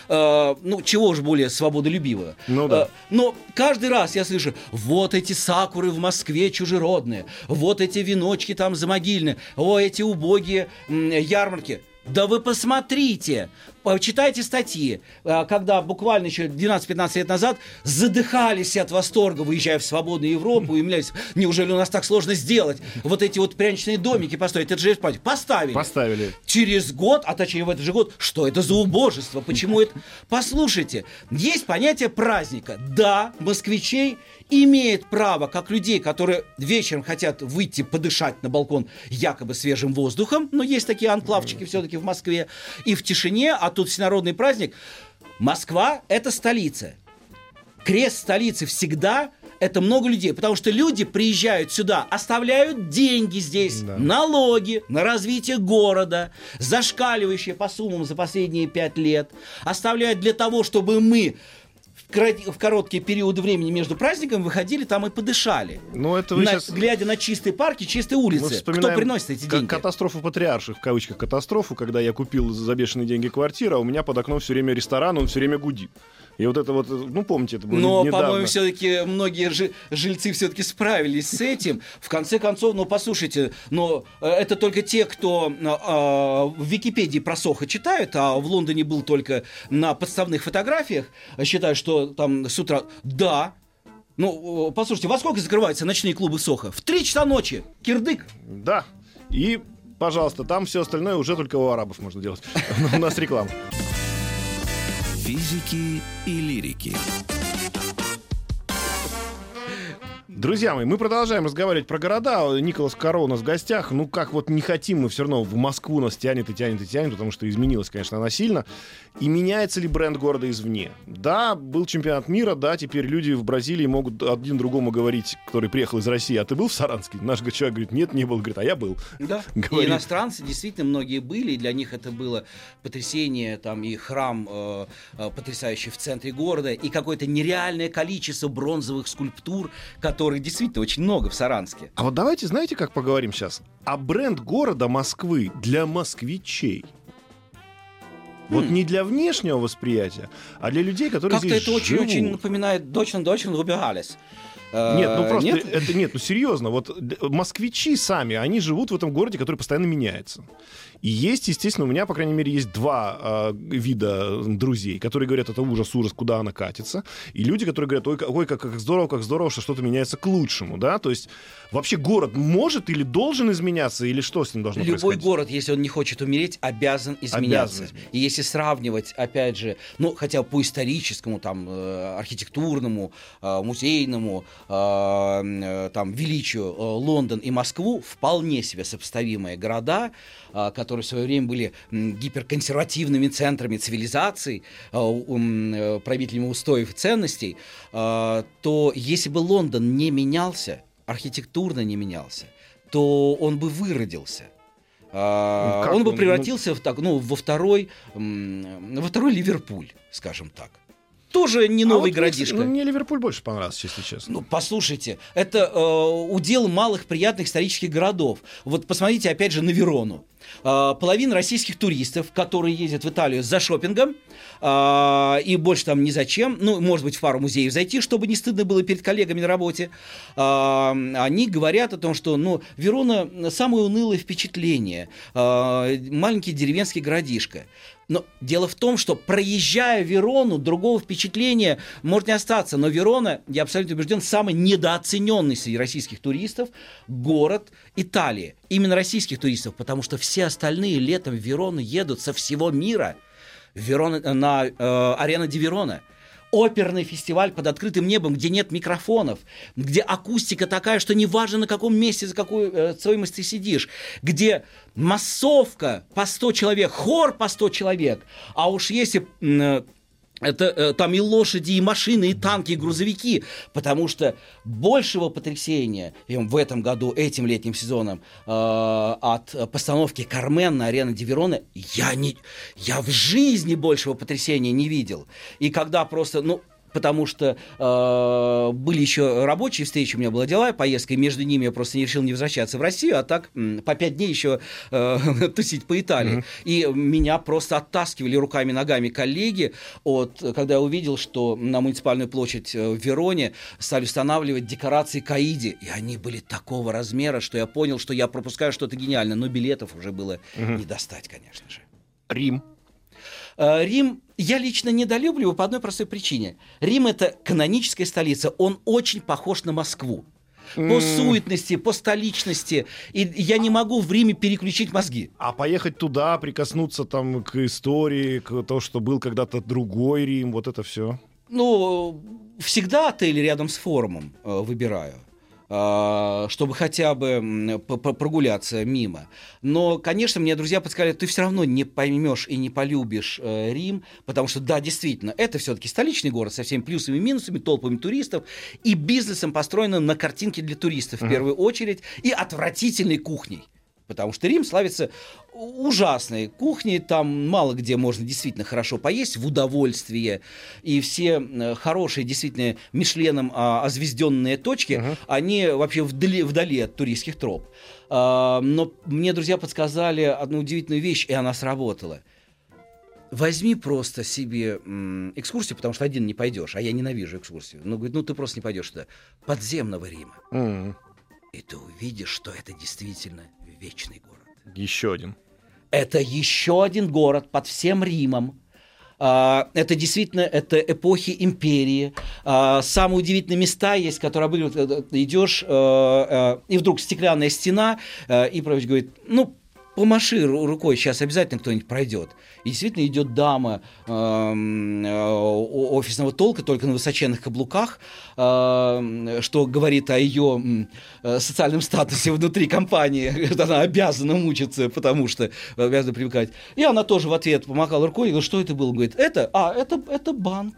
Э, 0.09 0.55
ну, 0.61 0.81
чего 0.81 1.07
уж 1.09 1.21
более 1.21 1.49
свободолюбивого. 1.49 2.35
Ну 2.47 2.67
да. 2.67 2.83
Э, 2.83 2.87
но 3.09 3.35
каждый 3.55 3.89
раз 3.89 4.15
я 4.15 4.25
слышу, 4.25 4.53
вот 4.71 5.13
эти 5.13 5.33
сакуры 5.33 5.89
в 5.89 5.97
Москве 5.97 6.51
чужеродные, 6.51 7.25
вот 7.47 7.81
эти 7.81 7.99
веночки 7.99 8.53
там 8.53 8.75
замогильные, 8.75 9.37
о, 9.55 9.79
эти 9.79 10.01
убогие 10.01 10.67
м, 10.89 11.09
ярмарки. 11.09 11.81
Да 12.05 12.27
вы 12.27 12.41
посмотрите, 12.41 13.49
почитайте 13.83 14.43
статьи, 14.43 15.01
э, 15.23 15.45
когда 15.47 15.81
буквально 15.81 16.27
еще 16.27 16.47
12-15 16.47 17.17
лет 17.17 17.27
назад 17.27 17.57
задыхались 17.83 18.77
от 18.77 18.91
восторга, 18.91 19.41
выезжая 19.41 19.79
в 19.79 19.85
свободную 19.85 20.31
Европу, 20.31 20.75
и 20.75 20.81
умилялись, 20.81 21.11
неужели 21.35 21.71
у 21.71 21.77
нас 21.77 21.89
так 21.89 22.05
сложно 22.05 22.33
сделать? 22.33 22.77
Вот 23.03 23.21
эти 23.21 23.39
вот 23.39 23.55
пряничные 23.55 23.97
домики 23.97 24.35
построить, 24.35 24.71
это 24.71 24.81
же. 24.81 24.93
Поставили. 24.95 25.73
Поставили. 25.73 26.33
Через 26.45 26.93
год, 26.93 27.23
а 27.25 27.33
точнее 27.35 27.65
в 27.65 27.69
этот 27.69 27.83
же 27.83 27.91
год, 27.91 28.13
что 28.17 28.47
это 28.47 28.61
за 28.61 28.75
убожество? 28.75 29.41
Почему 29.41 29.81
это? 29.81 29.93
Послушайте, 30.29 31.05
есть 31.31 31.65
понятие 31.65 32.09
праздника. 32.09 32.79
Да, 32.89 33.33
москвичей 33.39 34.17
имеет 34.49 35.05
право, 35.05 35.47
как 35.47 35.69
людей, 35.69 35.99
которые 35.99 36.43
вечером 36.57 37.03
хотят 37.03 37.41
выйти 37.41 37.81
подышать 37.81 38.41
на 38.43 38.49
балкон 38.49 38.87
якобы 39.09 39.53
свежим 39.53 39.93
воздухом, 39.93 40.49
но 40.51 40.63
есть 40.63 40.87
такие 40.87 41.11
анклавчики 41.11 41.65
все-таки 41.65 41.97
в 41.97 42.03
Москве, 42.03 42.47
и 42.85 42.95
в 42.95 43.03
тишине, 43.03 43.53
а 43.53 43.69
тут 43.73 43.89
всенародный 43.89 44.33
праздник. 44.33 44.75
Москва– 45.39 46.01
это 46.07 46.31
столица. 46.31 46.93
Крест 47.83 48.19
столицы 48.19 48.65
всегда 48.65 49.31
это 49.59 49.79
много 49.79 50.09
людей, 50.09 50.33
потому 50.33 50.55
что 50.55 50.71
люди 50.71 51.05
приезжают 51.05 51.71
сюда, 51.71 52.05
оставляют 52.09 52.89
деньги 52.89 53.39
здесь, 53.39 53.81
Да. 53.81 53.97
налоги 53.97 54.83
на 54.89 55.03
развитие 55.03 55.57
города, 55.57 56.31
зашкаливающие 56.59 57.55
по 57.55 57.69
суммам 57.69 58.03
за 58.03 58.15
последние 58.15 58.67
пять 58.67 58.97
лет, 58.97 59.31
оставляют 59.63 60.19
для 60.19 60.33
того, 60.33 60.63
чтобы 60.63 60.99
мы 60.99 61.35
в 62.15 62.57
короткие 62.57 63.03
периоды 63.03 63.41
времени 63.41 63.71
между 63.71 63.95
праздниками 63.95 64.41
выходили 64.41 64.83
там 64.83 65.05
и 65.05 65.09
подышали. 65.09 65.81
Ну, 65.93 66.15
это 66.15 66.35
вы 66.35 66.43
На- 66.43 66.51
сейчас... 66.51 66.69
Глядя 66.69 67.05
на 67.05 67.17
чистые 67.17 67.53
парки, 67.53 67.83
чистые 67.83 68.17
улицы. 68.17 68.61
Кто 68.61 68.93
приносит 68.93 69.31
эти 69.31 69.45
деньги? 69.45 69.65
Катастрофу 69.65 70.19
патриарших, 70.19 70.77
в 70.77 70.81
кавычках 70.81 71.17
катастрофу, 71.17 71.75
когда 71.75 71.99
я 71.99 72.13
купил 72.13 72.49
за 72.49 72.75
бешеные 72.75 73.07
деньги 73.07 73.27
квартиру, 73.27 73.75
а 73.75 73.79
у 73.79 73.83
меня 73.83 74.03
под 74.03 74.17
окном 74.17 74.39
все 74.39 74.53
время 74.53 74.73
ресторан, 74.73 75.17
он 75.17 75.27
все 75.27 75.39
время 75.39 75.57
гудит. 75.57 75.91
И 76.37 76.45
вот 76.45 76.57
это 76.57 76.73
вот, 76.73 76.87
ну, 76.89 77.23
помните, 77.23 77.57
это 77.57 77.67
было 77.67 77.79
Но, 77.79 78.03
недавно. 78.03 78.27
по-моему, 78.27 78.47
все-таки 78.47 79.01
многие 79.05 79.49
жи- 79.49 79.71
жильцы 79.91 80.31
все-таки 80.31 80.63
справились 80.63 81.29
с 81.29 81.41
этим. 81.41 81.81
В 81.99 82.09
конце 82.09 82.39
концов, 82.39 82.73
ну, 82.75 82.85
послушайте, 82.85 83.53
но 83.69 84.03
э, 84.21 84.27
это 84.27 84.55
только 84.55 84.81
те, 84.81 85.05
кто 85.05 85.51
э, 85.51 85.63
а, 85.63 86.45
в 86.45 86.63
Википедии 86.63 87.19
про 87.19 87.35
Сохо 87.35 87.67
читают, 87.67 88.15
а 88.15 88.35
в 88.35 88.45
Лондоне 88.45 88.83
был 88.83 89.03
только 89.03 89.43
на 89.69 89.93
подставных 89.93 90.43
фотографиях, 90.43 91.05
э, 91.37 91.43
считают, 91.45 91.77
что 91.77 92.07
там 92.07 92.49
с 92.49 92.57
утра... 92.57 92.83
Да, 93.03 93.53
ну, 94.17 94.69
э, 94.69 94.71
послушайте, 94.71 95.07
во 95.07 95.17
сколько 95.17 95.39
закрываются 95.39 95.85
ночные 95.85 96.13
клубы 96.13 96.39
Соха? 96.39 96.71
В 96.71 96.81
3 96.81 97.03
часа 97.03 97.25
ночи. 97.25 97.63
Кирдык. 97.83 98.25
Да. 98.47 98.85
И, 99.29 99.59
пожалуйста, 99.99 100.43
там 100.43 100.65
все 100.65 100.81
остальное 100.81 101.15
уже 101.15 101.35
только 101.35 101.55
у 101.55 101.69
арабов 101.69 101.99
можно 101.99 102.21
делать. 102.21 102.41
У 102.95 102.97
нас 102.99 103.17
реклама. 103.17 103.49
Физики 105.23 106.01
и 106.25 106.41
лирики. 106.41 106.93
Друзья 110.35 110.73
мои, 110.73 110.85
мы 110.85 110.97
продолжаем 110.97 111.45
разговаривать 111.45 111.85
про 111.85 111.99
города. 111.99 112.59
Николас 112.59 112.95
Каро 112.95 113.19
у 113.19 113.27
нас 113.27 113.41
в 113.41 113.43
гостях. 113.43 113.91
Ну, 113.91 114.07
как 114.07 114.33
вот 114.33 114.49
не 114.49 114.61
хотим 114.61 115.01
мы 115.01 115.09
все 115.09 115.23
равно 115.23 115.43
в 115.43 115.55
Москву 115.55 115.99
нас 115.99 116.17
тянет 116.17 116.49
и 116.49 116.55
тянет 116.55 116.81
и 116.81 116.87
тянет, 116.87 117.11
потому 117.11 117.29
что 117.29 117.47
изменилась, 117.47 117.91
конечно, 117.91 118.17
она 118.17 118.31
сильно. 118.31 118.65
И 119.19 119.27
меняется 119.27 119.79
ли 119.79 119.87
бренд 119.87 120.17
города 120.17 120.49
извне? 120.49 120.91
Да, 121.05 121.53
был 121.53 121.85
чемпионат 121.85 122.29
мира, 122.29 122.55
да, 122.55 122.77
теперь 122.77 123.05
люди 123.05 123.33
в 123.33 123.43
Бразилии 123.43 123.85
могут 123.85 124.23
один 124.23 124.57
другому 124.57 124.89
говорить, 124.89 125.37
который 125.45 125.69
приехал 125.69 125.99
из 125.99 126.07
России, 126.07 126.35
а 126.35 126.45
ты 126.45 126.55
был 126.55 126.67
в 126.67 126.73
Саранске? 126.73 127.19
Наш 127.21 127.41
человек 127.53 127.75
говорит, 127.75 127.91
нет, 127.91 128.13
не 128.13 128.25
был. 128.25 128.37
Говорит, 128.37 128.57
а 128.57 128.63
я 128.63 128.75
был. 128.75 128.97
Да. 129.19 129.43
И 129.55 129.59
Говорит. 129.59 129.89
иностранцы 129.89 130.43
действительно 130.43 130.85
многие 130.85 131.19
были, 131.19 131.51
и 131.51 131.57
для 131.57 131.73
них 131.73 131.93
это 131.93 132.11
было 132.11 132.43
потрясение, 132.81 133.57
там 133.57 133.83
и 133.83 133.95
храм 133.95 134.47
э, 134.49 134.85
э, 135.19 135.29
потрясающий 135.35 135.91
в 135.91 135.97
центре 135.97 136.31
города, 136.31 136.73
и 136.73 136.89
какое-то 136.89 137.27
нереальное 137.27 137.89
количество 137.89 138.47
бронзовых 138.47 139.07
скульптур, 139.07 139.69
которых 140.23 140.41
действительно 140.41 140.81
очень 140.81 141.03
много 141.03 141.29
в 141.29 141.33
Саранске. 141.33 141.91
А 141.95 142.03
вот 142.03 142.13
давайте, 142.13 142.47
знаете, 142.47 142.77
как 142.77 142.93
поговорим 142.93 143.33
сейчас? 143.33 143.61
А 143.83 143.97
бренд 143.97 144.39
города 144.39 144.87
Москвы 144.87 145.51
для 145.61 145.85
москвичей. 145.85 146.85
Вот 148.47 148.69
не 148.69 148.83
для 148.83 149.03
внешнего 149.03 149.57
восприятия, 149.57 150.29
а 150.61 150.71
для 150.71 150.81
людей, 150.81 151.09
которые 151.09 151.39
Как-то 151.39 151.47
здесь 151.47 151.63
это 151.63 151.71
очень-очень 151.71 152.29
напоминает 152.29 152.83
Deutschland, 152.83 153.23
Deutschland, 153.23 153.57
Рубигалес. 153.57 154.17
Нет, 154.71 155.11
ну 155.17 155.27
просто 155.27 155.45
Нет? 155.45 155.65
это 155.71 155.93
нет, 155.93 156.11
ну 156.13 156.19
серьезно, 156.19 156.69
вот 156.69 156.89
москвичи 157.21 157.95
сами, 157.95 158.35
они 158.35 158.59
живут 158.59 158.89
в 158.91 158.95
этом 158.95 159.11
городе, 159.11 159.37
который 159.37 159.57
постоянно 159.57 159.85
меняется. 159.85 160.43
И 161.03 161.09
есть, 161.09 161.49
естественно, 161.49 161.85
у 161.85 161.89
меня, 161.89 162.05
по 162.05 162.13
крайней 162.13 162.31
мере, 162.31 162.49
есть 162.49 162.71
два 162.71 163.17
а, 163.19 163.51
вида 163.51 164.41
друзей, 164.43 164.99
которые 164.99 165.27
говорят, 165.27 165.49
это 165.49 165.61
ужас, 165.61 165.93
ужас, 165.93 166.13
куда 166.13 166.37
она 166.37 166.53
катится. 166.53 167.03
И 167.33 167.43
люди, 167.43 167.65
которые 167.65 167.89
говорят, 167.89 168.07
ой, 168.07 168.17
ой, 168.25 168.45
как, 168.45 168.61
как 168.61 168.79
здорово, 168.79 169.07
как 169.07 169.21
здорово, 169.21 169.49
что 169.49 169.59
что-то 169.59 169.81
меняется 169.81 170.15
к 170.15 170.25
лучшему, 170.25 170.77
да? 170.77 170.99
То 170.99 171.09
есть 171.09 171.27
вообще 171.71 171.97
город 171.97 172.37
может 172.37 172.89
или 172.89 173.03
должен 173.03 173.51
изменяться, 173.51 174.05
или 174.05 174.21
что 174.21 174.45
с 174.45 174.53
ним 174.53 174.63
должно 174.63 174.81
Любой 174.81 174.99
происходить? 174.99 175.23
город, 175.23 175.49
если 175.49 175.73
он 175.73 175.81
не 175.81 175.89
хочет 175.89 176.21
умереть, 176.21 176.57
обязан 176.61 177.17
изменяться. 177.19 177.83
Обязан. 177.83 177.97
И 178.13 178.19
если 178.19 178.41
сравнивать, 178.41 179.11
опять 179.17 179.57
же, 179.57 179.75
ну, 179.97 180.15
хотя 180.15 180.41
по 180.41 180.61
историческому, 180.61 181.39
там, 181.39 181.67
э, 181.67 182.15
архитектурному, 182.17 183.11
э, 183.41 183.61
музейному 183.61 184.45
э, 184.69 185.89
там 185.93 186.13
величию 186.13 186.63
э, 186.63 186.81
Лондон 186.81 187.39
и 187.39 187.51
Москву, 187.51 188.01
вполне 188.01 188.63
себе 188.63 188.85
сопоставимые 188.85 189.57
города, 189.57 190.11
э, 190.53 190.71
которые 190.93 191.03
в 191.03 191.07
свое 191.07 191.25
время 191.25 191.47
были 191.47 191.71
гиперконсервативными 191.91 193.27
центрами 193.27 193.77
цивилизации, 193.77 194.61
м, 194.91 195.73
э, 195.73 195.99
правителями 195.99 196.47
устоев 196.47 196.91
и 196.91 196.93
ценностей, 196.93 197.57
э, 197.91 198.43
то 198.61 198.91
если 198.95 199.29
бы 199.29 199.39
Лондон 199.39 199.95
не 199.97 200.11
менялся, 200.11 200.83
архитектурно 201.07 201.83
не 201.83 201.95
менялся, 201.95 202.45
то 202.91 203.33
он 203.35 203.57
бы 203.57 203.69
выродился. 203.69 204.43
А, 205.11 205.85
Ну, 205.87 205.95
он 205.97 206.03
бы 206.03 206.11
он? 206.11 206.17
превратился 206.17 206.73
в 206.75 206.79
так, 206.79 206.97
ну, 206.99 207.17
во 207.17 207.35
второй, 207.35 207.89
во 208.13 209.01
второй 209.07 209.33
Ливерпуль, 209.33 209.91
скажем 210.11 210.49
так. 210.49 210.69
Тоже 211.31 211.67
не 211.67 211.83
А 211.83 211.87
новый 211.87 212.11
вот, 212.11 212.15
городишко. 212.15 212.55
Ну, 212.57 212.65
мне 212.65 212.83
Ливерпуль 212.83 213.17
больше 213.19 213.41
понравился, 213.41 213.87
если 213.87 214.03
честно. 214.03 214.33
Ну, 214.33 214.41
послушайте, 214.47 215.17
это 215.33 215.59
э, 215.73 216.31
удел 216.31 216.67
малых 216.67 217.05
приятных 217.05 217.47
исторических 217.47 217.89
городов. 217.89 218.37
Вот 218.65 218.85
посмотрите, 218.85 219.31
опять 219.31 219.51
же, 219.51 219.63
на 219.63 219.71
Верону. 219.71 220.25
Э, 220.63 220.95
половина 220.99 221.35
российских 221.35 221.77
туристов, 221.77 222.31
которые 222.33 222.75
ездят 222.75 223.03
в 223.03 223.09
Италию 223.09 223.43
за 223.43 223.59
шопингом, 223.59 224.15
э, 224.61 225.41
и 225.45 225.55
больше 225.57 225.85
там 225.85 226.03
ни 226.03 226.11
зачем, 226.11 226.57
ну, 226.59 226.79
может 226.79 227.05
быть, 227.05 227.15
в 227.15 227.19
пару 227.19 227.39
музеев 227.39 227.71
зайти, 227.71 228.01
чтобы 228.01 228.27
не 228.27 228.35
стыдно 228.35 228.65
было 228.65 228.83
перед 228.83 229.01
коллегами 229.01 229.41
на 229.41 229.47
работе, 229.47 229.89
э, 230.35 230.41
они 230.41 231.47
говорят 231.47 231.93
о 231.93 231.97
том, 231.97 232.13
что, 232.13 232.37
ну, 232.37 232.61
Верона 232.77 233.49
самое 233.49 233.83
унылое 233.83 234.17
впечатление, 234.17 235.09
маленький 235.33 236.51
деревенский 236.51 237.01
городишко. 237.01 237.65
Но 238.07 238.25
дело 238.41 238.67
в 238.67 238.75
том, 238.75 238.97
что 238.97 239.15
проезжая 239.15 240.03
Верону, 240.03 240.57
другого 240.57 240.99
впечатления 240.99 241.79
может 242.01 242.27
не 242.27 242.33
остаться. 242.33 242.77
Но 242.77 242.87
Верона, 242.87 243.41
я 243.47 243.63
абсолютно 243.63 243.95
убежден, 243.95 244.21
самый 244.21 244.53
недооцененный 244.53 245.55
среди 245.55 245.77
российских 245.77 246.19
туристов 246.19 246.69
город 247.07 247.71
Италии. 247.95 248.55
Именно 248.69 248.95
российских 248.95 249.39
туристов, 249.39 249.75
потому 249.75 250.01
что 250.01 250.17
все 250.17 250.32
остальные 250.41 250.99
летом 250.99 251.35
в 251.35 251.39
Верону 251.39 251.79
едут 251.79 252.21
со 252.21 252.33
всего 252.33 252.71
мира. 252.71 253.15
Верона, 253.73 254.33
на 254.33 254.65
э, 254.65 255.15
арена 255.17 255.47
Ди 255.47 255.57
Верона. 255.59 256.01
Оперный 256.51 257.03
фестиваль 257.03 257.51
под 257.51 257.65
открытым 257.65 258.05
небом, 258.05 258.35
где 258.35 258.49
нет 258.49 258.71
микрофонов, 258.71 259.39
где 259.75 260.01
акустика 260.01 260.67
такая, 260.67 260.99
что 260.99 261.15
не 261.15 261.25
важно 261.25 261.59
на 261.59 261.67
каком 261.67 261.95
месте, 261.95 262.27
за 262.27 262.35
какую 262.35 262.71
э, 262.71 262.93
стоимость 262.93 263.35
ты 263.35 263.43
сидишь, 263.43 263.89
где 264.21 264.63
массовка 264.93 266.03
по 266.13 266.27
100 266.27 266.51
человек, 266.51 266.91
хор 266.91 267.33
по 267.33 267.47
100 267.47 267.69
человек, 267.69 268.21
а 268.53 268.69
уж 268.69 268.91
если 268.91 269.27
э, 269.41 269.81
это 270.41 270.65
э, 270.65 270.93
там 270.93 271.13
и 271.13 271.19
лошади, 271.19 271.73
и 271.73 271.81
машины, 271.81 272.31
и 272.31 272.33
танки, 272.33 272.71
и 272.71 272.75
грузовики, 272.75 273.43
потому 273.71 274.07
что 274.07 274.35
большего 274.65 275.29
потрясения 275.29 276.13
в 276.27 276.55
этом 276.55 276.81
году, 276.81 277.13
этим 277.15 277.47
летним 277.47 277.73
сезоном, 277.73 278.21
э, 278.45 278.51
от 278.51 279.55
постановки 279.71 280.23
Кармен 280.23 280.77
на 280.77 280.87
арене 280.87 281.13
Диверона 281.13 281.61
я, 281.73 282.13
не, 282.15 282.37
я 282.75 283.01
в 283.01 283.09
жизни 283.09 283.75
большего 283.75 284.13
потрясения 284.13 284.71
не 284.71 284.89
видел. 284.89 285.27
И 285.59 285.69
когда 285.69 286.03
просто, 286.05 286.41
ну, 286.41 286.61
потому 286.93 287.25
что 287.25 287.57
э, 287.79 288.71
были 288.73 289.01
еще 289.01 289.45
рабочие 289.45 289.85
встречи, 289.85 290.15
у 290.15 290.19
меня 290.19 290.31
была 290.31 290.45
дела, 290.45 290.71
поездка, 290.73 291.13
и 291.13 291.17
между 291.17 291.43
ними 291.43 291.65
я 291.65 291.71
просто 291.71 291.97
не 291.97 292.03
решил 292.03 292.21
не 292.21 292.31
возвращаться 292.31 292.77
в 292.77 292.81
Россию, 292.81 293.19
а 293.19 293.23
так 293.23 293.49
по 293.85 293.95
пять 293.95 294.15
дней 294.15 294.29
еще 294.29 294.59
э, 294.91 295.49
тусить 295.55 295.85
по 295.85 295.99
Италии. 295.99 296.43
И 296.65 296.87
меня 296.93 297.37
просто 297.37 297.77
оттаскивали 297.77 298.35
руками 298.35 298.71
и 298.71 298.73
ногами 298.73 299.09
коллеги, 299.09 299.73
от, 300.03 300.43
когда 300.55 300.75
я 300.75 300.81
увидел, 300.81 301.17
что 301.17 301.55
на 301.55 301.81
муниципальную 301.81 302.29
площадь 302.29 302.75
э, 302.75 302.89
в 302.89 302.97
Вероне 303.03 303.53
стали 303.79 304.03
устанавливать 304.03 304.65
декорации 304.65 305.19
Каиди, 305.19 305.77
и 305.81 305.89
они 305.89 306.17
были 306.17 306.39
такого 306.39 306.91
размера, 306.91 307.39
что 307.39 307.57
я 307.57 307.67
понял, 307.67 307.99
что 307.99 308.13
я 308.13 308.27
пропускаю 308.27 308.71
что-то 308.71 308.95
гениальное, 308.95 309.35
но 309.35 309.47
билетов 309.47 309.95
уже 309.95 310.11
было 310.11 310.39
не 310.55 310.85
достать, 310.85 311.27
конечно 311.27 311.69
же. 311.69 311.79
Рим. 312.29 312.63
Э, 313.57 313.85
Рим 313.85 314.21
я 314.37 314.57
лично 314.57 314.89
недолюбливаю 314.89 315.53
по 315.53 315.65
одной 315.65 315.79
простой 315.79 316.05
причине. 316.05 316.57
Рим 316.79 317.07
это 317.07 317.35
каноническая 317.43 318.05
столица, 318.05 318.49
он 318.57 318.79
очень 318.85 319.21
похож 319.21 319.63
на 319.63 319.71
Москву. 319.71 320.25
По 320.75 321.01
суетности, 321.01 321.75
по 321.75 321.91
столичности. 321.91 322.87
И 323.11 323.31
я 323.35 323.57
не 323.57 323.69
могу 323.69 324.01
в 324.01 324.11
Риме 324.11 324.33
переключить 324.33 324.91
мозги. 324.91 325.29
А 325.37 325.51
поехать 325.51 325.97
туда, 325.97 326.37
прикоснуться 326.37 327.03
там 327.05 327.43
к 327.43 327.55
истории, 327.57 328.39
к 328.39 328.63
тому, 328.63 328.79
что 328.79 328.99
был 328.99 329.19
когда-то 329.19 329.61
другой 329.61 330.25
Рим, 330.25 330.51
вот 330.51 330.67
это 330.67 330.81
все. 330.81 331.19
Ну, 331.49 332.23
всегда 332.59 333.09
отель 333.09 333.39
рядом 333.39 333.69
с 333.69 333.77
форумом 333.77 334.33
э, 334.43 334.61
выбираю. 334.61 335.15
А, 335.75 336.45
чтобы 336.49 336.75
хотя 336.75 337.15
бы 337.15 337.81
прогуляться 337.87 338.85
мимо. 338.85 339.27
Но, 339.63 339.97
конечно, 339.97 340.39
мне 340.39 340.55
друзья 340.55 340.79
подсказали, 340.81 341.13
ты 341.13 341.25
все 341.25 341.41
равно 341.41 341.65
не 341.65 341.83
поймешь 341.83 342.47
и 342.47 342.57
не 342.57 342.69
полюбишь 342.69 343.39
э, 343.41 343.73
Рим, 343.73 344.03
потому 344.27 344.47
что, 344.47 344.59
да, 344.59 344.79
действительно, 344.79 345.33
это 345.35 345.57
все-таки 345.57 345.87
столичный 345.87 346.29
город 346.29 346.53
со 346.53 346.61
всеми 346.61 346.83
плюсами 346.83 347.17
и 347.17 347.19
минусами, 347.19 347.57
толпами 347.57 347.97
туристов 347.97 348.43
и 348.83 348.93
бизнесом 348.93 349.51
построенным 349.51 350.05
на 350.05 350.15
картинке 350.15 350.61
для 350.61 350.75
туристов 350.75 351.21
в 351.21 351.27
первую 351.27 351.55
очередь 351.55 352.01
и 352.21 352.29
отвратительной 352.29 353.17
кухней. 353.17 353.63
Потому 354.13 354.31
что 354.31 354.47
Рим 354.47 354.63
славится 354.63 355.09
ужасной 355.53 356.47
кухней, 356.47 356.99
там 356.99 357.49
мало 357.49 357.73
где 357.73 357.97
можно 357.97 358.25
действительно 358.25 358.63
хорошо 358.63 358.97
поесть 358.97 359.37
в 359.37 359.45
удовольствие. 359.45 360.41
И 360.83 361.01
все 361.01 361.39
э, 361.41 361.75
хорошие, 361.75 362.23
действительно, 362.23 362.75
Мишленом 362.91 363.51
а, 363.55 363.83
озвезденные 363.83 364.57
точки, 364.57 365.03
они 365.27 365.67
вообще 365.67 366.03
вдали, 366.03 366.43
вдали 366.43 366.79
от 366.79 366.95
туристских 366.95 367.35
троп. 367.37 367.67
А, 368.09 368.61
но 368.61 368.93
мне 369.05 369.33
друзья 369.33 369.57
подсказали 369.57 370.21
одну 370.21 370.59
удивительную 370.59 371.01
вещь, 371.01 371.25
и 371.27 371.33
она 371.33 371.53
сработала. 371.53 372.21
Возьми 373.31 373.73
просто 373.73 374.23
себе 374.23 374.79
м, 374.85 375.33
экскурсию, 375.35 375.75
потому 375.75 375.95
что 375.95 376.05
один 376.05 376.27
не 376.27 376.35
пойдешь, 376.35 376.75
а 376.75 376.81
я 376.81 376.91
ненавижу 376.91 377.37
экскурсию. 377.39 377.81
Ну, 377.83 377.95
говорит, 377.97 378.13
ну 378.13 378.21
ты 378.21 378.35
просто 378.35 378.59
не 378.59 378.61
пойдешь 378.61 378.91
туда. 378.91 379.07
Подземного 379.47 380.05
Рима. 380.05 380.35
М, 380.51 380.95
И 381.51 381.61
ты 381.61 381.77
увидишь, 381.77 382.29
что 382.29 382.51
это 382.51 382.73
действительно 382.73 383.43
вечный 383.83 384.21
город. 384.25 384.43
Еще 384.75 385.13
один. 385.13 385.35
Это 385.91 386.19
еще 386.19 386.83
один 386.83 387.11
город 387.11 387.51
под 387.51 387.67
всем 387.67 388.03
Римом. 388.03 388.59
А, 389.19 389.69
Это 389.73 389.95
действительно 389.95 390.41
это 390.41 390.79
эпохи 390.79 391.35
империи. 391.39 392.13
А, 392.45 392.81
Самые 392.81 393.19
удивительные 393.19 393.57
места 393.57 393.93
есть, 393.95 394.19
которые 394.19 394.49
были. 394.49 394.65
э, 394.73 395.03
э, 395.11 395.17
Идешь, 395.23 395.63
э, 395.67 396.57
и 396.67 396.77
вдруг 396.77 396.99
стеклянная 396.99 397.49
стена, 397.49 397.99
и 398.27 398.61
правитель 398.61 398.87
говорит, 398.87 399.11
ну, 399.27 399.55
помаши 399.95 400.43
ру- 400.43 400.65
рукой, 400.65 400.95
сейчас 400.97 401.21
обязательно 401.21 401.59
кто-нибудь 401.59 401.87
пройдет. 401.87 402.29
И 402.63 402.69
действительно 402.69 403.05
идет 403.05 403.33
дама 403.33 403.81
эм, 404.07 405.05
э, 405.05 405.31
офисного 405.31 406.31
толка, 406.31 406.63
только 406.63 406.87
на 406.87 406.93
высоченных 406.93 407.41
каблуках, 407.41 407.99
эм, 408.37 409.41
что 409.41 409.65
говорит 409.65 410.09
о 410.09 410.17
ее 410.17 410.87
э, 411.23 411.39
социальном 411.39 411.81
статусе 411.81 412.31
внутри 412.31 412.67
компании. 412.67 413.45
что 413.53 413.63
Она 413.63 413.81
обязана 413.81 414.35
мучиться, 414.35 414.89
потому 414.89 415.27
что 415.27 415.51
обязана 415.77 416.13
привыкать. 416.13 416.49
И 416.75 416.83
она 416.83 417.03
тоже 417.03 417.29
в 417.29 417.33
ответ 417.33 417.65
помахала 417.65 418.07
рукой 418.07 418.29
и 418.29 418.31
говорит, 418.31 418.45
что 418.45 418.59
это 418.61 418.73
было? 418.73 418.91
Говорит, 418.91 419.15
это, 419.15 419.49
а, 419.53 419.73
это, 419.73 420.01
это 420.09 420.33
банк. 420.33 420.75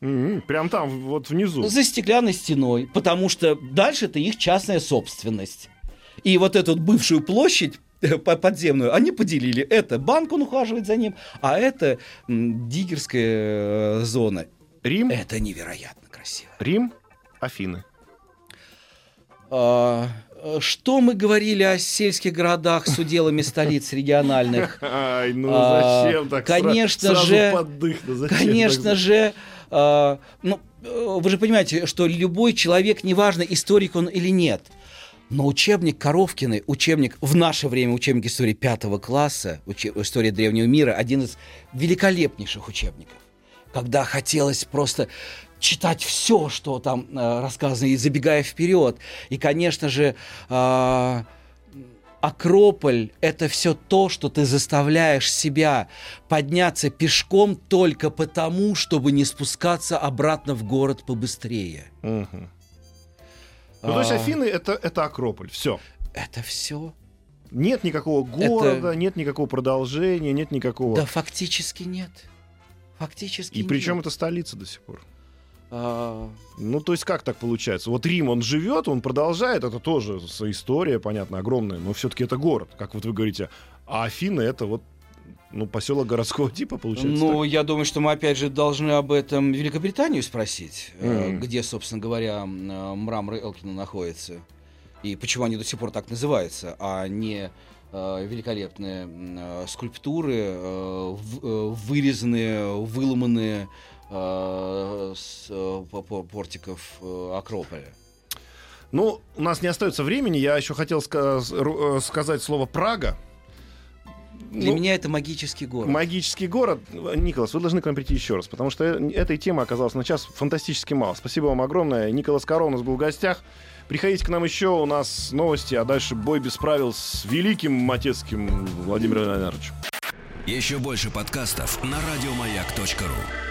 М, 0.00 0.42
Прям 0.46 0.68
там, 0.70 1.02
вот 1.02 1.28
внизу. 1.28 1.68
За 1.68 1.84
стеклянной 1.84 2.32
стеной, 2.32 2.88
потому 2.92 3.28
что 3.28 3.54
дальше 3.54 4.06
это 4.06 4.18
их 4.18 4.38
частная 4.38 4.80
собственность. 4.80 5.68
И 6.24 6.38
вот 6.38 6.56
эту 6.56 6.76
бывшую 6.76 7.22
площадь 7.22 7.74
э, 7.74 7.78
подземную 8.24 8.94
они 8.94 9.12
поделили. 9.12 9.62
Это 9.62 9.98
банк, 9.98 10.32
он 10.32 10.42
ухаживает 10.42 10.86
за 10.86 10.96
ним, 10.96 11.14
а 11.40 11.58
это 11.58 11.98
м, 12.28 12.68
диггерская 12.68 14.00
э, 14.00 14.00
зона. 14.04 14.46
Рим, 14.82 15.10
Это 15.10 15.38
невероятно 15.40 16.08
красиво. 16.08 16.50
Рим, 16.58 16.92
Афины. 17.38 17.84
А, 19.50 20.08
э, 20.42 20.58
что 20.60 21.00
мы 21.00 21.14
говорили 21.14 21.62
о 21.62 21.78
сельских 21.78 22.32
городах 22.32 22.86
с 22.86 22.98
уделами 22.98 23.42
столиц 23.42 23.92
региональных? 23.92 24.78
Ай, 24.82 25.32
ну 25.32 25.50
А, 25.52 26.04
зачем 26.04 26.28
так 26.28 26.46
конечно 26.46 27.14
же, 27.14 27.66
Конечно 28.28 28.94
же, 28.94 29.34
э, 29.70 30.16
ну, 30.42 30.60
э, 30.82 31.16
вы 31.20 31.30
же 31.30 31.36
понимаете, 31.36 31.86
что 31.86 32.06
любой 32.06 32.52
человек, 32.52 33.02
неважно, 33.04 33.42
историк 33.42 33.96
он 33.96 34.06
или 34.06 34.28
нет, 34.28 34.62
но 35.30 35.46
учебник 35.46 35.98
Коровкины, 35.98 36.62
учебник 36.66 37.16
в 37.20 37.34
наше 37.36 37.68
время, 37.68 37.94
учебник 37.94 38.26
истории 38.26 38.52
пятого 38.52 38.98
класса, 38.98 39.60
уче- 39.66 39.92
история 40.00 40.32
древнего 40.32 40.66
мира, 40.66 40.92
один 40.92 41.22
из 41.22 41.38
великолепнейших 41.72 42.68
учебников. 42.68 43.16
Когда 43.72 44.04
хотелось 44.04 44.64
просто 44.64 45.06
читать 45.60 46.02
все, 46.02 46.48
что 46.48 46.80
там 46.80 47.06
э, 47.12 47.40
рассказано, 47.40 47.88
и 47.88 47.96
забегая 47.96 48.42
вперед. 48.42 48.96
И, 49.28 49.38
конечно 49.38 49.88
же, 49.88 50.16
э, 50.48 51.22
Акрополь— 52.20 53.12
это 53.22 53.48
все 53.48 53.74
то, 53.74 54.08
что 54.10 54.28
ты 54.28 54.44
заставляешь 54.44 55.32
себя 55.32 55.88
подняться 56.28 56.90
пешком 56.90 57.56
только 57.56 58.10
потому, 58.10 58.74
чтобы 58.74 59.10
не 59.12 59.24
спускаться 59.24 59.96
обратно 59.98 60.54
в 60.54 60.64
город 60.64 61.04
побыстрее. 61.06 61.84
Мгм. 62.02 62.50
Ну, 63.82 63.92
то 63.94 64.00
есть 64.00 64.12
А, 64.12 64.16
Афины 64.16 64.44
это, 64.44 64.72
это 64.72 65.04
Акрополь. 65.04 65.50
Все. 65.50 65.80
Это 66.12 66.42
все. 66.42 66.92
Нет 67.50 67.82
никакого 67.82 68.24
города, 68.24 68.94
нет 68.94 69.16
никакого 69.16 69.46
продолжения, 69.46 70.32
нет 70.32 70.50
никакого. 70.50 70.96
Да, 70.96 71.06
фактически 71.06 71.82
нет. 71.82 72.10
Фактически 72.98 73.58
И 73.58 73.62
причем 73.62 73.96
нет. 73.96 74.02
это 74.02 74.10
столица 74.10 74.56
до 74.56 74.66
сих 74.66 74.82
пор. 74.82 75.00
А, 75.70 76.28
Ну, 76.58 76.80
то 76.80 76.92
есть 76.92 77.04
как 77.04 77.22
так 77.22 77.36
получается? 77.36 77.90
Вот 77.90 78.04
Рим, 78.06 78.28
он 78.28 78.42
живет, 78.42 78.88
он 78.88 79.00
продолжает, 79.00 79.64
это 79.64 79.78
тоже 79.80 80.18
история, 80.18 80.98
понятно, 81.00 81.38
огромная, 81.38 81.78
но 81.78 81.92
все-таки 81.92 82.24
это 82.24 82.36
город, 82.36 82.70
как 82.78 82.94
вот 82.94 83.04
вы 83.04 83.12
говорите. 83.12 83.48
А 83.86 84.04
Афины 84.04 84.42
это 84.42 84.66
вот 84.66 84.82
ну, 85.52 85.66
поселок 85.66 86.06
городского 86.06 86.50
типа, 86.60 86.78
получается. 86.78 87.24
Ну, 87.24 87.42
я 87.44 87.62
думаю, 87.62 87.84
что 87.84 88.00
мы 88.00 88.12
опять 88.12 88.36
же 88.38 88.48
должны 88.50 88.92
об 88.92 89.12
этом 89.12 89.52
Великобританию 89.52 90.22
спросить, 90.22 90.92
Мгм. 91.00 91.40
где, 91.40 91.62
собственно 91.62 92.00
говоря, 92.00 92.42
э, 92.42 92.46
мраморы 92.46 93.38
Элкина 93.40 93.72
находятся. 93.72 94.40
И 95.02 95.16
почему 95.16 95.44
они 95.44 95.56
до 95.56 95.64
сих 95.64 95.78
пор 95.78 95.90
так 95.90 96.10
называются, 96.10 96.76
а 96.78 97.06
не 97.08 97.50
э, 97.92 98.26
великолепные 98.26 99.08
э, 99.10 99.64
скульптуры, 99.66 100.34
э, 100.36 101.14
в- 101.16 101.44
э, 101.46 101.68
вырезанные, 101.86 102.76
выломанные 102.84 103.66
э, 104.10 105.14
с 105.16 105.46
э, 105.50 105.84
по- 105.90 106.02
по- 106.02 106.22
портиков 106.22 106.80
э, 107.00 107.34
Акрополя. 107.36 107.82
так. 108.28 108.40
Ну, 108.92 109.20
у 109.36 109.42
нас 109.42 109.62
не 109.62 109.68
остается 109.68 110.02
времени, 110.04 110.36
я 110.38 110.56
еще 110.56 110.74
хотел 110.74 110.98
ска- 110.98 111.40
э, 111.96 112.00
сказать 112.00 112.42
слово 112.42 112.66
Прага. 112.66 113.16
Для 114.50 114.70
Ну, 114.70 114.76
меня 114.76 114.94
это 114.94 115.08
магический 115.08 115.66
город. 115.66 115.88
Магический 115.88 116.46
город. 116.48 116.80
Николас, 116.92 117.54
вы 117.54 117.60
должны 117.60 117.80
к 117.80 117.86
нам 117.86 117.94
прийти 117.94 118.14
еще 118.14 118.34
раз, 118.36 118.48
потому 118.48 118.70
что 118.70 118.84
э- 118.84 119.10
этой 119.12 119.36
темы 119.38 119.62
оказалось 119.62 119.94
на 119.94 120.02
час 120.04 120.24
фантастически 120.34 120.92
мало. 120.94 121.14
Спасибо 121.14 121.46
вам 121.46 121.62
огромное. 121.62 122.10
Николас 122.10 122.44
Коро 122.44 122.64
у 122.64 122.70
нас 122.70 122.82
был 122.82 122.94
в 122.94 122.98
гостях. 122.98 123.42
Приходите 123.88 124.24
к 124.24 124.28
нам 124.28 124.42
еще, 124.44 124.68
у 124.68 124.86
нас 124.86 125.30
новости, 125.32 125.74
а 125.74 125.84
дальше 125.84 126.14
бой 126.14 126.40
без 126.40 126.56
правил 126.56 126.92
с 126.92 127.24
великим 127.24 127.72
матецким 127.72 128.66
Владимиром 128.84 129.24
Леонидовичем. 129.24 129.74
Еще 130.46 130.78
больше 130.78 131.10
подкастов 131.10 131.82
на 131.84 131.98
радиомаяк.ру. 132.00 133.49